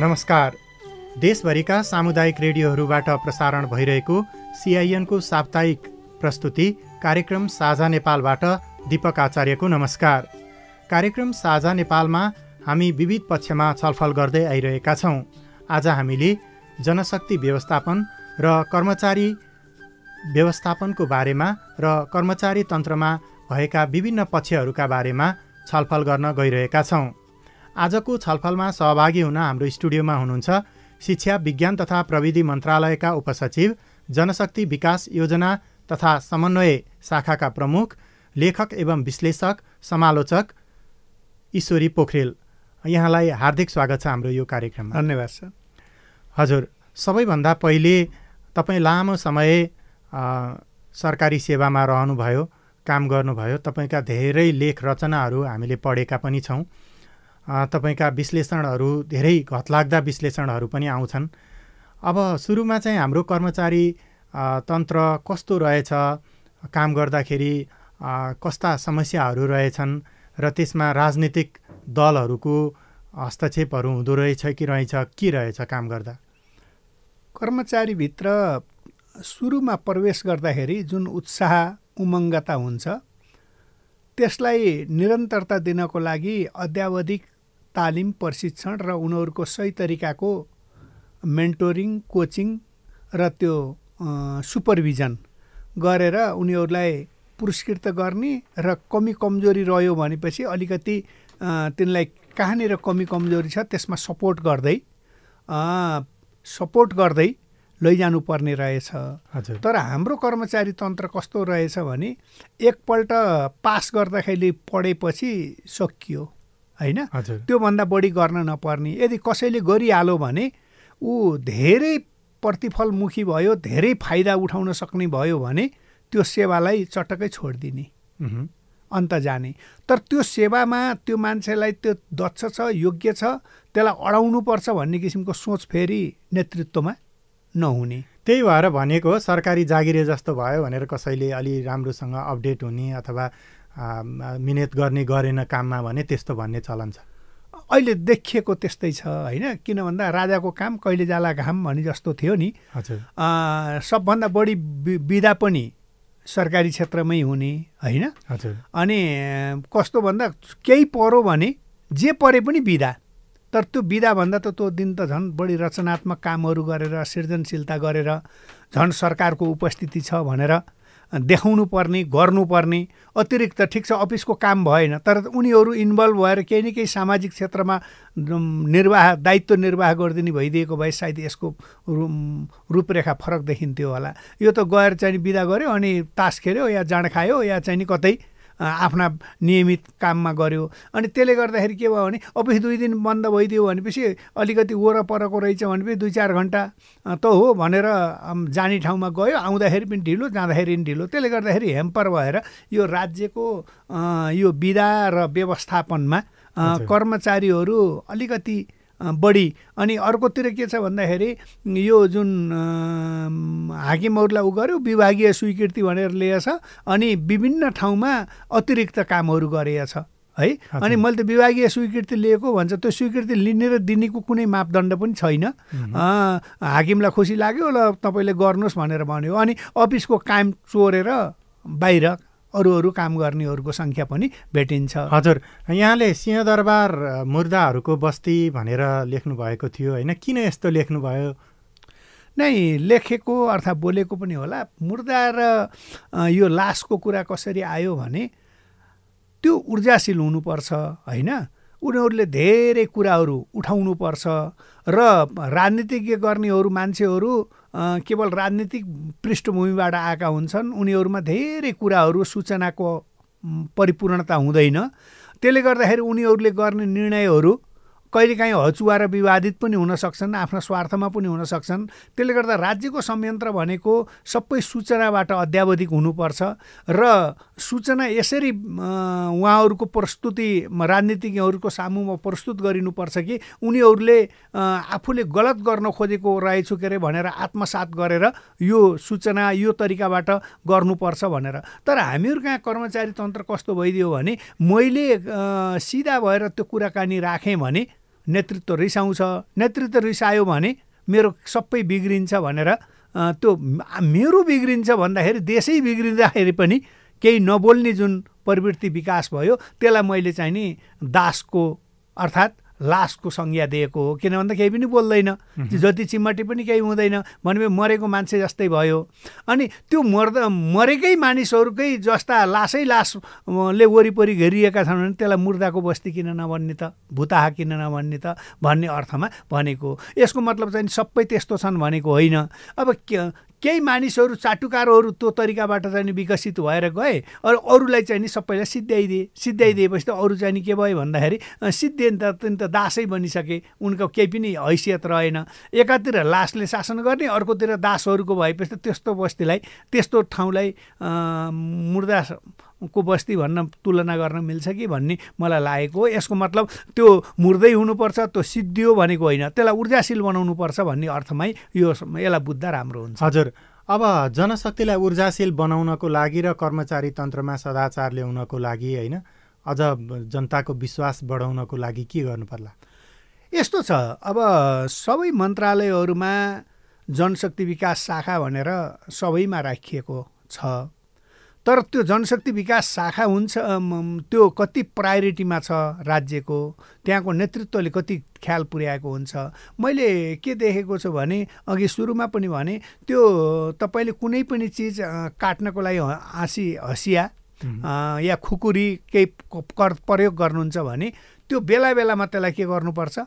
नमस्कार। 0.00 0.54
देशभरिका 1.20 1.80
सामुदायिक 1.82 2.36
रेडियोहरूबाट 2.40 3.08
प्रसारण 3.24 3.66
भइरहेको 3.68 4.22
सिआइएनको 4.56 5.18
साप्ताहिक 5.20 5.88
प्रस्तुति 6.20 6.68
कार्यक्रम 7.02 7.46
साझा 7.46 7.88
नेपालबाट 7.88 8.44
दीपक 8.88 9.20
आचार्यको 9.20 9.68
नमस्कार। 9.68 10.28
कार्यक्रम 10.90 11.32
साझा 11.34 11.72
नेपालमा 11.74 12.22
हामी 12.66 12.90
विविध 12.92 13.26
पक्षमा 13.30 13.72
छलफल 13.74 14.12
गर्दै 14.12 14.44
आइरहेका 14.46 14.94
छौँ। 14.94 15.22
आज 15.70 15.86
हामीले 15.88 16.36
जनशक्ति 16.80 17.36
व्यवस्थापन 17.36 18.04
र 18.40 18.62
कर्मचारी 18.72 19.28
व्यवस्थापनको 20.32 21.06
बारेमा 21.06 21.54
र 21.80 21.94
कर्मचारी 22.12 22.62
तन्त्रमा 22.72 23.16
भएका 23.52 23.84
विभिन्न 23.92 24.24
पक्षहरूका 24.32 24.86
बारेमा 24.86 25.32
छलफल 25.68 26.02
गर्न 26.02 26.32
गइरहेका 26.32 26.82
छौँ। 26.82 27.06
आजको 27.80 28.16
छलफलमा 28.18 28.70
सहभागी 28.72 29.20
हुन 29.20 29.36
हाम्रो 29.38 29.68
स्टुडियोमा 29.70 30.14
हुनुहुन्छ 30.14 30.50
शिक्षा 31.02 31.36
विज्ञान 31.44 31.76
तथा 31.76 32.02
प्रविधि 32.04 32.42
मन्त्रालयका 32.42 33.12
उपसचिव 33.14 33.74
जनशक्ति 34.08 34.64
विकास 34.66 35.08
योजना 35.12 35.54
तथा 35.90 36.18
समन्वय 36.20 36.76
शाखाका 37.02 37.48
प्रमुख 37.50 37.96
लेखक 38.36 38.74
एवं 38.74 39.04
विश्लेषक 39.04 39.62
समालोचक 39.82 40.52
ईश्वरी 41.54 41.88
पोखरेल। 41.96 42.34
यहाँलाई 42.84 43.28
हार्दिक 43.40 43.70
स्वागत 43.70 44.00
छ 44.00 44.06
हाम्रो 44.06 44.30
यो 44.30 44.44
कार्यक्रममा। 44.44 45.00
धन्यवाद 45.00 45.28
सर। 45.28 45.50
हजुर 46.36 46.68
सबैभन्दा 46.96 47.52
पहिले 47.64 47.96
तपाईँ 48.56 48.80
लामो 48.80 49.16
समय 49.16 49.68
सरकारी 50.94 51.38
सेवामा 51.38 51.84
रहनुभयो 51.84 52.44
काम 52.86 53.08
गर्नुभयो 53.08 53.56
तपाईँका 53.66 54.00
धेरै 54.04 54.50
लेख 54.52 54.84
रचनाहरू 54.84 55.42
हामीले 55.44 55.76
पढेका 55.76 56.16
पनि 56.16 56.40
छौँ। 56.40 56.62
तपाईँका 57.46 58.08
विश्लेषणहरू 58.20 58.90
धेरै 59.10 59.38
घतलाग्दा 59.48 59.98
विश्लेषणहरू 59.98 60.66
पनि 60.66 60.86
आउँछन्। 60.86 61.26
अब 62.02 62.16
सुरुमा 62.36 62.78
चाहिँ 62.78 62.98
हाम्रो 62.98 63.22
कर्मचारी 63.22 63.84
तन्त्र 64.68 64.98
कस्तो 65.28 65.58
रहेछ 65.58 65.90
काम 66.72 66.94
गर्दाखेरि 66.94 67.54
कस्ता 68.42 68.76
समस्याहरू 68.76 69.46
रहेछन् 69.46 70.00
र 70.38 70.50
त्यसमा 70.56 70.86
राजनीतिक 70.92 71.58
दलहरूको 71.88 72.56
हस्तक्षेपहरू 73.16 73.90
हुँदो 73.90 74.14
रहेछ 74.14 74.46
कि 74.58 74.64
रहेछ 74.64 74.94
के 75.18 75.30
रहेछ 75.30 75.60
काम 75.60 75.88
गर्दा? 75.88 76.14
कर्मचारीभित्र 77.34 78.28
सुरुमा 79.24 79.74
प्रवेश 79.86 80.22
गर्दाखेरि 80.26 80.82
जुन 80.82 81.06
उत्साह 81.08 81.52
उमङ्गता 82.02 82.54
हुन्छ 82.54 82.88
त्यसलाई 84.20 84.64
निरन्तरता 84.92 85.58
दिनको 85.60 85.98
लागि 86.00 86.34
अध्यावधिक 86.60 87.22
तालिम 87.74 88.10
प्रशिक्षण 88.20 88.76
र 88.80 88.96
उनीहरूको 89.00 89.44
सही 89.46 89.70
तरिकाको 89.78 90.32
मेन्टोरिङ 91.36 91.90
कोचिङ 92.08 92.48
र 93.14 93.28
त्यो 93.40 93.54
सुपरभिजन 94.44 95.16
गरेर 95.78 96.16
उनीहरूलाई 96.36 96.92
पुरस्कृत 97.38 97.88
गर्ने 97.94 98.32
र 98.60 98.74
कमी 98.92 99.12
कमजोरी 99.16 99.62
रह्यो 99.64 99.94
भनेपछि 99.94 100.42
अलिकति 100.50 100.96
तिनलाई 101.74 102.04
कहाँनिर 102.36 102.76
कमी 102.84 103.04
कमजोरी 103.06 103.48
छ 103.48 103.64
त्यसमा 103.66 103.96
सपोर्ट 103.98 104.40
गर्दै 104.42 104.76
सपोर्ट 106.46 106.94
गर्दै 106.94 107.28
लैजानु 107.82 108.20
पर्ने 108.20 108.54
रहेछ 108.54 108.90
तर 109.64 109.76
हाम्रो 109.76 110.16
कर्मचारी 110.16 110.72
तन्त्र 110.72 111.06
कस्तो 111.16 111.44
रहेछ 111.44 111.78
भने 111.78 112.16
एकपल्ट 112.60 113.12
पास 113.64 113.90
गर्दाखेरि 113.94 114.50
पढेपछि 114.72 115.32
सकियो 115.66 116.24
होइन? 116.80 117.04
त्योभन्दा 117.46 117.84
बढी 117.84 118.10
गर्न 118.10 118.38
नपर्ने। 118.50 118.92
यदि 119.00 119.16
कसैले 119.26 119.60
गरिहाल्यो 119.60 120.16
भने 120.18 120.50
ऊ 121.02 121.36
धेरै 121.44 121.96
प्रतिफलमुखी 122.42 123.24
भयो 123.24 123.54
धेरै 123.64 123.92
फाइदा 124.02 124.34
उठाउन 124.34 124.72
सक्ने 124.72 125.06
भयो 125.06 125.38
भने 125.38 125.70
त्यो 126.12 126.22
सेवालाई 126.22 126.84
चटक्कै 126.84 127.28
छोडिदिने। 127.28 127.84
अन्त 128.90 129.14
जाने। 129.14 129.54
तर 129.88 129.98
त्यो 130.08 130.22
सेवामा 130.22 130.80
त्यो 131.06 131.16
मान्छेलाई 131.16 131.72
त्यो 131.72 131.94
दक्ष 132.12 132.44
छ 132.56 132.72
योग्य 132.74 133.12
छ 133.12 133.24
त्यसलाई 133.74 133.94
अडाउनुपर्छ 134.08 134.70
भन्ने 134.70 134.98
किसिमको 134.98 135.32
सोच 135.32 135.66
फेरि 135.70 136.00
नेतृत्वमा 136.32 136.94
नहुने। 137.54 138.04
त्यही 138.26 138.42
भएर 138.42 138.68
भनेको 138.70 139.18
सरकारी 139.18 139.64
जागिरे 139.64 140.04
जस्तो 140.04 140.34
भयो 140.34 140.62
भनेर 140.62 140.84
कसैले 140.86 141.30
अलि 141.32 141.62
राम्रोसँग 141.62 142.14
अपडेट 142.14 142.62
हुने 142.62 142.92
अथवा 142.92 143.24
मिहिनेत 144.38 144.74
गर्ने 144.76 145.04
गरेन 145.04 145.44
काममा 145.44 145.82
भने 145.82 146.02
त्यस्तो 146.02 146.34
भन्ने 146.34 146.60
चलन 146.60 146.90
छ। 146.90 146.98
अहिले 147.70 147.94
देखिएको 147.94 148.54
त्यस्तै 148.54 148.92
छ 148.92 149.06
होइन? 149.06 149.44
किन 149.64 149.82
भन्दा 149.82 150.10
राजाको 150.10 150.50
काम 150.50 150.76
कहिले 150.76 151.06
जाला 151.06 151.32
घाम 151.32 151.64
भने 151.64 151.82
जस्तो 151.82 152.14
थियो 152.14 152.34
नि। 152.34 152.52
सबभन्दा 153.82 154.28
बढी 154.28 154.54
विधा 155.06 155.32
पनि 155.34 155.64
सरकारी 156.26 156.70
क्षेत्रमै 156.70 157.20
हुने 157.20 157.52
होइन? 157.82 158.04
अनि 158.74 158.98
कस्तो 159.66 160.00
भन्दा 160.00 160.28
केही 160.66 160.84
पऱ्यो 160.90 161.22
भने 161.22 161.54
जे 161.90 162.12
परे 162.12 162.40
पनि 162.40 162.60
विधा 162.60 162.94
तर 163.52 163.64
त्यो 163.72 163.82
विधाभन्दा 163.82 164.38
त 164.38 164.54
त्यो 164.54 164.70
दिन 164.70 164.94
त 164.94 165.06
झन् 165.10 165.30
बढी 165.36 165.56
रचनात्मक 165.58 166.18
कामहरू 166.22 166.62
गरेर 166.64 167.02
सृजनशीलता 167.04 167.76
गरेर 167.78 168.10
झन् 168.74 168.92
सरकारको 168.94 169.46
उपस्थिति 169.46 170.00
छ 170.00 170.22
भनेर 170.22 170.54
देखाउनु 171.12 171.64
पर्ने 171.66 172.02
गर्नुपर्ने 172.06 172.80
अतिरिक्त 173.16 173.62
ठिक 173.66 173.86
छ 173.86 173.92
अफिसको 173.98 174.34
काम 174.38 174.64
भएन। 174.64 174.98
तर 175.02 175.18
उनीहरू 175.34 175.72
इन्भल्भ 175.74 176.16
भएर 176.16 176.42
केही 176.46 176.62
न 176.62 176.70
केही 176.70 176.86
सामाजिक 176.86 177.30
क्षेत्रमा 177.30 177.80
निर्वाह 178.16 179.14
दायित्व 179.18 179.54
निर्वाह 179.58 179.92
गरिदिने 179.98 180.32
भइदिएको 180.32 180.76
भए 180.76 180.90
सायद 180.94 181.18
यसको 181.18 181.54
रूपरेखा 182.70 183.14
फरक 183.18 183.42
देखिन्थ्यो 183.42 183.90
होला। 183.90 184.14
यो 184.42 184.50
त 184.54 184.62
गएर 184.70 184.94
चाहिँ 185.02 185.18
बिदा 185.18 185.44
गऱ्यो 185.50 185.70
अनि 185.70 185.90
तास 186.14 186.38
खेल्यो 186.46 186.68
या 186.68 186.82
जाँड 186.86 187.08
खायो 187.10 187.42
या 187.42 187.58
चाहिँ 187.58 187.86
कतै 187.90 188.14
आफ्ना 188.60 189.08
नियमित 189.42 189.82
काममा 190.00 190.32
गऱ्यो 190.36 190.70
अनि 190.94 191.08
त्यसले 191.08 191.34
गर्दाखेरि 191.34 191.74
के 191.74 191.88
भयो 191.88 192.04
भने 192.04 192.18
अफिस 192.36 192.60
दुई 192.60 192.76
दिन 192.76 192.92
बन्द 193.02 193.26
भइदियो 193.26 193.66
भनेपछि 193.66 194.02
अलिकति 194.36 194.74
वरपरको 194.74 195.38
रहेछ 195.38 195.64
भनेपछि 195.64 195.96
दुई 195.96 196.10
चार 196.10 196.32
घन्टा 196.32 196.62
त 197.06 197.24
हो 197.24 197.54
भनेर 197.54 197.86
जाने 198.52 198.78
ठाउँमा 198.84 199.08
गयो। 199.16 199.36
आउँदाखेरि 199.38 199.84
पनि 199.84 200.02
ढिलो 200.04 200.28
जाँदाखेरि 200.28 200.76
पनि 200.76 200.84
ढिलो। 200.84 201.06
त्यसले 201.08 201.28
गर्दाखेरि 201.28 201.72
हेम्पर 201.72 202.08
भएर 202.08 202.40
यो 202.72 202.86
राज्यको 202.86 203.46
यो 204.36 204.52
विधा 204.52 204.90
र 205.08 205.26
व्यवस्थापनमा 205.32 206.20
कर्मचारीहरू 206.84 207.80
अलिकति 208.10 208.58
बढी। 209.00 209.46
अनि 209.78 209.96
अर्कोतिर 209.98 210.50
के 210.50 210.66
छ 210.66 210.76
भन्दाखेरि 210.76 211.36
यो 211.66 212.06
जुन 212.08 212.28
हाकिमहरूलाई 213.72 214.44
उ 214.44 214.50
गर्यो 214.52 214.78
विभागीय 214.78 215.32
स्वीकृति 215.32 215.82
भनेर 215.82 216.10
लिएछ 216.12 216.48
अनि 216.86 217.14
विभिन्न 217.16 217.70
ठाउँमा 217.72 218.12
अतिरिक्त 218.52 218.98
कामहरू 219.08 219.48
गरेछ 219.48 219.96
है? 220.36 220.48
अनि 220.72 220.96
मैले 220.96 221.16
त 221.16 221.26
विभागीय 221.26 221.68
स्वीकृति 221.68 222.16
लिएको 222.16 222.52
भन्छ 222.54 222.72
त्यो 222.72 222.90
स्वीकृति 222.90 223.34
लिने 223.34 223.68
र 223.68 223.78
दिनेको 223.80 224.20
कुनै 224.20 224.46
मापदण्ड 224.46 224.94
पनि 224.94 225.14
छैन। 225.14 225.44
हाकिमलाई 226.60 227.10
खुसी 227.10 227.34
लाग्यो 227.36 227.68
ल 227.70 227.78
तपाईँले 227.98 228.32
गर्नुहोस् 228.36 228.78
भनेर 228.78 229.04
भन्यो। 229.04 229.34
अनि 229.34 229.56
अफिसको 229.76 230.16
काम 230.20 230.52
चोरेर 230.68 231.08
बाहिर 231.64 232.06
अरू 232.54 232.70
अरू 232.72 232.90
काम 232.90 233.16
गर्नेहरूको 233.16 233.72
सङ्ख्या 233.72 234.04
पनि 234.10 234.26
भेटिन्छ। 234.54 234.96
हजुर 235.12 235.40
यहाँले 235.70 236.08
सिंहदरबार 236.14 236.90
मुर्दाहरूको 237.24 237.96
बस्ती 237.96 238.50
भनेर 238.50 238.82
लेख्नु 239.06 239.34
भएको 239.36 239.68
थियो 239.70 239.90
होइन 239.94 240.12
किन 240.18 240.38
यस्तो 240.50 240.68
लेख्नुभयो? 240.70 241.30
नै 242.38 242.78
लेखेको 242.78 243.34
अर्थात् 243.54 243.78
बोलेको 243.78 244.14
पनि 244.16 244.34
होला। 244.34 244.60
मुर्दा 244.82 245.20
र 245.30 245.40
यो 246.30 246.46
लासको 246.48 246.96
कुरा 246.98 247.22
कसरी 247.30 247.62
आयो 247.62 247.94
भने 247.94 248.22
त्यो 249.44 249.52
ऊर्जाशील 249.70 250.18
हुनुपर्छ 250.18 250.72
होइन? 251.06 251.30
उनीहरूले 251.82 252.26
धेरै 252.26 252.84
कुराहरू 252.94 253.36
उठाउनुपर्छ 253.54 254.24
र 254.86 254.98
राजनीतिज्ञ 255.58 256.14
गर्नेहरू 256.24 256.70
मान्छेहरू 256.70 257.30
केवल 258.06 258.28
राजनीतिक 258.40 258.84
पृष्ठभूमिबाट 259.24 259.94
आएका 259.94 260.28
हुन्छन्। 260.36 260.72
उनीहरूमा 260.80 261.20
धेरै 261.32 261.72
कुराहरू 261.80 262.24
सूचनाको 262.24 262.88
परिपूर्णता 263.76 264.34
हुँदैन। 264.34 264.78
त्यसले 265.42 265.60
गर्दाखेरि 265.62 266.02
उनीहरूले 266.10 266.50
गर्ने 266.60 266.84
निर्णयहरू 266.86 267.52
कहिलेकाहीँ 268.12 268.54
हचुवा 268.54 268.96
र 268.96 269.06
विवादित 269.06 269.56
पनि 269.62 269.76
हुन 269.76 269.94
सक्छन् 269.94 270.34
आफ्ना 270.34 270.60
स्वार्थमा 270.60 271.08
पनि 271.14 271.28
हुन 271.28 271.44
सक्छन्। 271.44 271.86
त्यसले 272.16 272.32
गर्दा 272.34 272.54
राज्यको 272.56 273.00
संयन्त्र 273.00 273.50
भनेको 273.50 273.92
सबै 274.26 274.60
सूचनाबाट 274.60 275.30
अध्यावधिक 275.32 275.90
हुनुपर्छ 275.90 276.40
र 276.90 277.02
सूचना 277.58 278.06
यसरी 278.18 278.50
उहाँहरूको 278.50 279.84
प्रस्तुति 279.86 280.48
राजनीतिज्ञहरूको 280.70 281.70
सामुमा 281.70 282.14
प्रस्तुत 282.18 282.56
गरिनुपर्छ 282.62 283.18
कि 283.20 283.38
उनीहरूले 283.62 284.18
आफूले 284.56 285.22
गलत 285.30 285.56
गर्न 285.62 285.90
खोजेको 285.90 286.38
रहेछु 286.38 286.76
के 286.76 286.86
अरे 286.86 286.98
भनेर 286.98 287.26
आत्मसात 287.26 287.88
गरेर 287.94 288.24
यो 288.62 288.96
सूचना 288.98 289.50
यो 289.54 289.72
तरिकाबाट 289.72 290.30
गर्नुपर्छ 290.66 291.24
भनेर। 291.24 291.56
तर 291.86 291.98
हामीहरू 291.98 292.40
कहाँ 292.40 292.58
कर्मचारी 292.58 293.12
तन्त्र 293.12 293.42
कस्तो 293.46 293.74
भइदियो 293.74 294.10
भने 294.10 294.36
मैले 294.58 295.06
सिधा 295.78 296.18
भएर 296.20 296.48
त्यो 296.48 296.64
कुराकानी 296.64 297.20
राखेँ 297.20 297.56
भने 297.56 297.86
नेतृत्व 298.28 298.74
रिसाउँछ। 298.74 299.20
नेतृत्व 299.58 299.98
रिसायो 299.98 300.44
भने 300.44 300.76
मेरो 301.08 301.34
सबै 301.46 301.82
बिग्रिन्छ 301.82 302.34
भनेर 302.34 302.70
त्यो 303.14 303.56
मेरो 303.56 304.42
बिग्रिन्छ 304.42 304.90
भन्दाखेरि 304.90 305.40
देशै 305.40 305.80
बिग्रिँदाखेरि 305.80 306.52
पनि 306.52 306.78
केही 307.22 307.38
नबोल्ने 307.40 307.92
जुन 307.92 308.20
प्रवृत्ति 308.44 308.88
विकास 308.88 309.30
भयो 309.34 309.56
त्यसलाई 309.80 310.02
मैले 310.02 310.32
चाहिँ 310.32 310.52
नि 310.52 310.76
दासको 311.02 311.64
अर्थात् 312.16 312.59
लासको 312.82 313.30
संज्ञा 313.30 313.66
दिएको 313.66 314.00
हो। 314.00 314.14
किन 314.16 314.36
भन्दा 314.36 314.54
केही 314.54 314.70
पनि 314.70 314.86
बोल्दैन। 314.86 315.30
जति 315.70 316.04
चिमटी 316.04 316.42
पनि 316.42 316.64
केही 316.64 316.78
हुँदैन। 316.80 317.22
भने 317.44 317.68
मरेको 317.68 318.06
मान्छे 318.06 318.40
जस्तै 318.40 318.68
भयो। 318.68 318.98
अनि 319.48 319.66
त्यो 319.90 320.02
मर्दा 320.02 320.48
मरेकै 320.48 321.14
मानिसहरूकै 321.16 321.96
जस्ता 322.00 322.44
लासै 322.44 322.84
लासले 322.84 323.84
वरिपरि 323.84 324.34
घेरिएका 324.34 324.84
छन् 324.84 324.96
भने 324.96 325.14
त्यसलाई 325.14 325.36
मुर्दाको 325.36 325.80
बस्ती 325.80 326.12
किन 326.12 326.28
नभन्ने 326.40 326.74
त? 326.74 326.92
भुताहा 327.12 327.50
किन 327.50 327.72
नभन्ने 327.72 328.18
त? 328.18 328.36
भन्ने 328.62 328.86
अर्थमा 328.86 329.28
भनेको 329.50 329.98
यसको 330.18 330.40
मतलब 330.40 330.72
चाहिँ 330.72 330.88
सबै 330.88 331.24
त्यस्तो 331.24 331.56
छन् 331.56 331.76
भनेको 331.76 332.10
होइन। 332.10 332.36
अब 332.80 332.88
केही 333.62 333.80
मानिसहरू 333.80 334.34
चाटुकारोहरू 334.34 335.10
त्यो 335.20 335.30
तरिकाबाट 335.30 335.86
चाहिँ 335.86 336.12
विकसित 336.12 336.60
भएर 336.60 336.88
गए 336.90 337.18
अरू 337.44 337.56
अरूलाई 337.56 338.02
चाहिँ 338.02 338.20
नि 338.22 338.28
सबैलाई 338.28 338.64
सिद्ध्याइदिए 338.64 339.28
सिद्ध्याइदिएपछि 339.36 340.04
त 340.04 340.10
अरू 340.10 340.36
चाहिँ 340.36 340.54
नि 340.54 340.60
के 340.62 340.74
भयो 340.74 340.96
भन्दाखेरि 340.96 341.38
त 341.60 342.36
त 342.40 342.62
दासै 342.70 343.06
बनिसके 343.06 343.62
उनको 343.80 344.08
केही 344.08 344.26
पनि 344.26 344.54
हैसियत 344.58 345.06
रहेन। 345.06 345.38
एकातिर 345.74 346.22
लासले 346.24 346.66
शासन 346.66 347.02
गर्ने 347.02 347.26
अर्कोतिर 347.26 347.76
दासहरूको 347.76 348.34
भएपछि 348.36 348.74
त 348.74 348.78
त्यस्तो 348.80 349.14
बस्तीलाई 349.14 349.58
त्यस्तो 349.92 350.22
ठाउँलाई 350.32 350.74
मुर्दा 351.02 352.20
को 352.82 353.02
बस्ती 353.02 353.36
भन्न 353.36 353.66
तुलना 353.84 354.16
गर्न 354.16 354.44
मिल्छ 354.44 354.68
कि 354.68 354.86
भन्ने 354.86 355.18
मलाई 355.40 355.60
लागेको 355.60 355.98
हो। 356.00 356.06
यसको 356.08 356.34
मतलब 356.34 356.68
त्यो 356.96 357.06
मुर्दै 357.36 357.72
हुनुपर्छ 357.72 358.18
त्यो 358.32 358.42
सिद्धियो 358.42 358.94
भनेको 358.94 359.24
होइन। 359.24 359.48
त्यसलाई 359.52 359.74
ऊर्जाशील 359.76 360.20
बनाउनुपर्छ 360.22 360.80
भन्ने 360.80 361.06
अर्थमै 361.06 361.50
यो 361.76 361.90
यसलाई 361.90 362.40
बुझ्दा 362.40 362.68
राम्रो 362.70 363.00
हुन्छ। 363.00 363.22
हजुर। 363.22 363.52
अब 363.88 364.02
जनशक्तिलाई 364.30 364.96
ऊर्जाशील 364.96 365.50
बनाउनको 365.52 366.08
लागि 366.08 366.40
र 366.40 366.52
कर्मचारी 366.54 367.10
तन्त्रमा 367.10 367.56
सदाचार 367.56 368.12
ल्याउनको 368.12 368.56
लागि 368.58 368.94
होइन 368.96 369.16
अझ 369.66 369.80
जनताको 370.30 370.72
विश्वास 370.74 371.20
बढाउनको 371.26 371.76
लागि 371.76 372.04
के 372.06 372.20
गर्नु 372.22 372.46
पर्ला 372.46 372.70
यस्तो 373.52 373.82
छ। 373.82 373.90
अब 374.22 374.38
सबै 374.88 375.30
मन्त्रालयहरूमा 375.34 376.32
जनशक्ति 377.08 377.64
विकास 377.64 377.98
शाखा 378.06 378.38
भनेर 378.40 378.70
सबैमा 379.10 379.60
राखिएको 379.60 380.18
छ। 380.50 380.58
तर 381.66 381.80
त्यो 381.92 382.02
जनशक्ति 382.02 382.50
विकास 382.52 382.88
शाखा 382.88 383.24
हुन्छ 383.24 383.54
त्यो 384.30 384.48
कति 384.58 384.82
प्रायोरिटीमा 384.96 385.58
छ 385.60 385.70
राज्यको 386.08 386.58
त्यहाँको 387.04 387.32
नेतृत्वले 387.32 387.90
कति 387.90 388.16
ख्याल 388.42 388.64
पुर्याएको 388.72 389.10
हुन्छ। 389.10 389.36
मैले 389.80 390.36
के 390.40 390.54
देखेको 390.54 390.98
छु 390.98 391.12
भने 391.12 391.46
अघि 391.68 391.88
सुरुमा 391.88 392.26
पनि 392.32 392.48
भने 392.48 392.80
त्यो 393.06 393.20
तपाईँले 393.80 394.12
कुनै 394.12 394.42
पनि 394.48 394.68
चिज 394.68 395.00
काट्नको 395.36 395.80
लागि 395.80 395.98
हाँसी 395.98 396.66
हँसिया 396.82 397.28
या 398.24 398.36
खुकुरी 398.40 398.88
केही 399.12 399.26
प्रयोग 399.52 400.34
गर्नुहुन्छ 400.36 400.78
भने 400.78 401.12
त्यो 401.50 401.60
बेला 401.60 401.92
बेलामा 401.94 402.26
त्यसलाई 402.26 402.52
के 402.52 402.64
गर्नुपर्छ? 402.64 403.18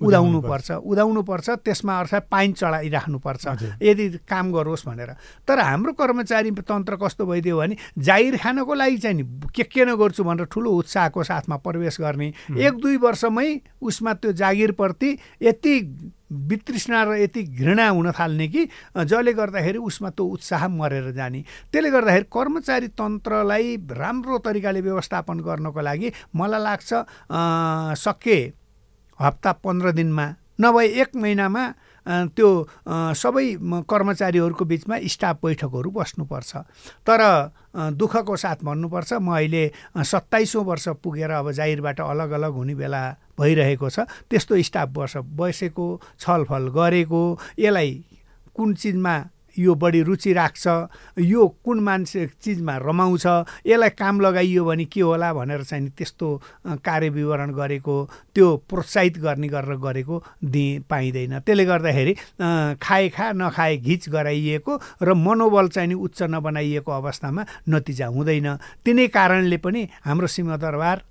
उदाउनुपर्छ। 0.00 0.70
उदाउनुपर्छ 0.70 1.50
त्यसमा 1.64 1.98
अर्थात् 1.98 2.28
पाइन 2.30 2.52
चढाइराख्नुपर्छ। 2.52 3.46
यदि 3.82 4.08
काम 4.28 4.52
गरोस् 4.52 4.86
भनेर। 4.88 5.10
तर 5.48 5.58
हाम्रो 5.58 5.92
कर्मचारी 5.92 6.50
तन्त्र 6.50 6.96
कस्तो 7.02 7.26
भइदियो 7.26 7.56
भने 7.58 7.76
जागिर 7.98 8.36
खानको 8.36 8.74
लागि 8.74 8.98
चाहिँ 8.98 9.16
नि 9.16 9.24
के 9.50 9.62
के 9.64 9.84
नगर्छु 9.84 10.24
भनेर 10.24 10.46
ठुलो 10.46 10.70
उत्साहको 10.70 11.22
साथमा 11.24 11.56
प्रवेश 11.66 12.00
गर्ने। 12.00 12.32
एक 12.58 12.74
दुई 12.78 12.96
वर्षमै 12.96 13.48
उसमा 13.82 14.12
त्यो 14.14 14.32
जागिरप्रति 14.32 15.18
यति 15.42 15.74
वितृष्णा 16.28 17.02
र 17.02 17.16
यति 17.16 17.42
घृणा 17.56 17.88
हुन 17.88 18.10
थाल्ने 18.12 18.48
कि 18.48 18.64
जसले 19.00 19.32
गर्दाखेरि 19.32 19.78
उसमा 19.80 20.10
त्यो 20.10 20.24
उत्साह 20.28 20.68
मरेर 20.68 21.10
जाने। 21.16 21.40
त्यसले 21.72 21.90
गर्दाखेरि 21.90 22.24
कर्मचारी 22.28 22.88
तन्त्रलाई 22.92 23.76
राम्रो 23.88 24.38
तरिकाले 24.44 24.80
व्यवस्थापन 24.80 25.40
गर्नको 25.40 25.80
लागि 25.80 26.12
मलाई 26.36 26.62
लाग्छ 26.62 26.90
सके 27.96 28.38
हप्ता 29.20 29.52
पन्ध्र 29.64 29.92
दिनमा 29.92 30.26
नभए 30.60 30.86
एक 31.02 31.16
महिनामा 31.16 31.64
त्यो 32.34 32.48
सबै 33.14 33.44
कर्मचारीहरूको 33.84 34.64
बिचमा 34.64 34.96
स्टाफ 35.06 35.36
बैठकहरू 35.44 35.90
बस्नुपर्छ। 35.90 36.52
तर 37.06 37.20
दुःखको 37.94 38.36
साथ 38.36 38.64
भन्नुपर्छ 38.64 39.12
म 39.22 39.36
अहिले 39.36 39.62
सत्ताइसौँ 40.02 40.64
वर्ष 40.64 40.88
पुगेर 41.02 41.30
अब 41.30 41.50
जाहिरबाट 41.52 42.00
अलग 42.00 42.30
अलग 42.38 42.52
हुने 42.58 42.74
बेला 42.74 43.02
भइरहेको 43.38 43.90
छ 43.90 44.08
त्यस्तो 44.30 44.62
स्टाफ 44.62 44.88
बस 44.98 45.16
बसेको 45.38 45.86
छलफल 46.18 46.68
गरेको 46.74 47.22
यसलाई 47.58 47.92
कुन 48.56 48.74
चिजमा 48.74 49.14
यो 49.58 49.74
बढी 49.74 50.02
रुचि 50.02 50.32
राख्छ 50.32 50.66
यो 51.18 51.46
कुन 51.64 51.80
मान्छे 51.80 52.26
चिजमा 52.42 52.76
रमाउँछ 52.78 53.26
यसलाई 53.66 53.90
काम 53.98 54.20
लगाइयो 54.20 54.64
भने 54.64 54.84
के 54.84 55.00
होला 55.00 55.32
भनेर 55.34 55.62
चाहिँ 55.64 55.90
त्यस्तो 55.98 56.28
कार्य 56.84 57.08
विवरण 57.08 57.52
गरेको 57.52 57.96
त्यो 58.34 58.46
प्रोत्साहित 58.70 59.18
गर्ने 59.18 59.48
गरेर 59.48 59.76
गरेको 59.76 60.22
दिए 60.44 60.78
पाइँदैन। 60.90 61.38
त्यसले 61.40 61.64
गर्दाखेरि 61.64 62.14
खाए 62.82 63.08
खा 63.08 63.32
नखाए 63.32 63.76
घिच 63.76 64.08
गराइएको 64.08 64.72
र 65.02 65.14
मनोबल 65.14 65.68
चाहिँ 65.68 65.88
नि 65.88 65.94
उच्च 65.94 66.22
नबनाइएको 66.22 66.90
अवस्थामा 66.92 67.46
नतिजा 67.68 68.06
हुँदैन। 68.06 68.48
तिनै 68.84 69.06
कारणले 69.08 69.56
पनि 69.58 69.88
हाम्रो 70.04 70.26
सिंहदरबार 70.26 71.02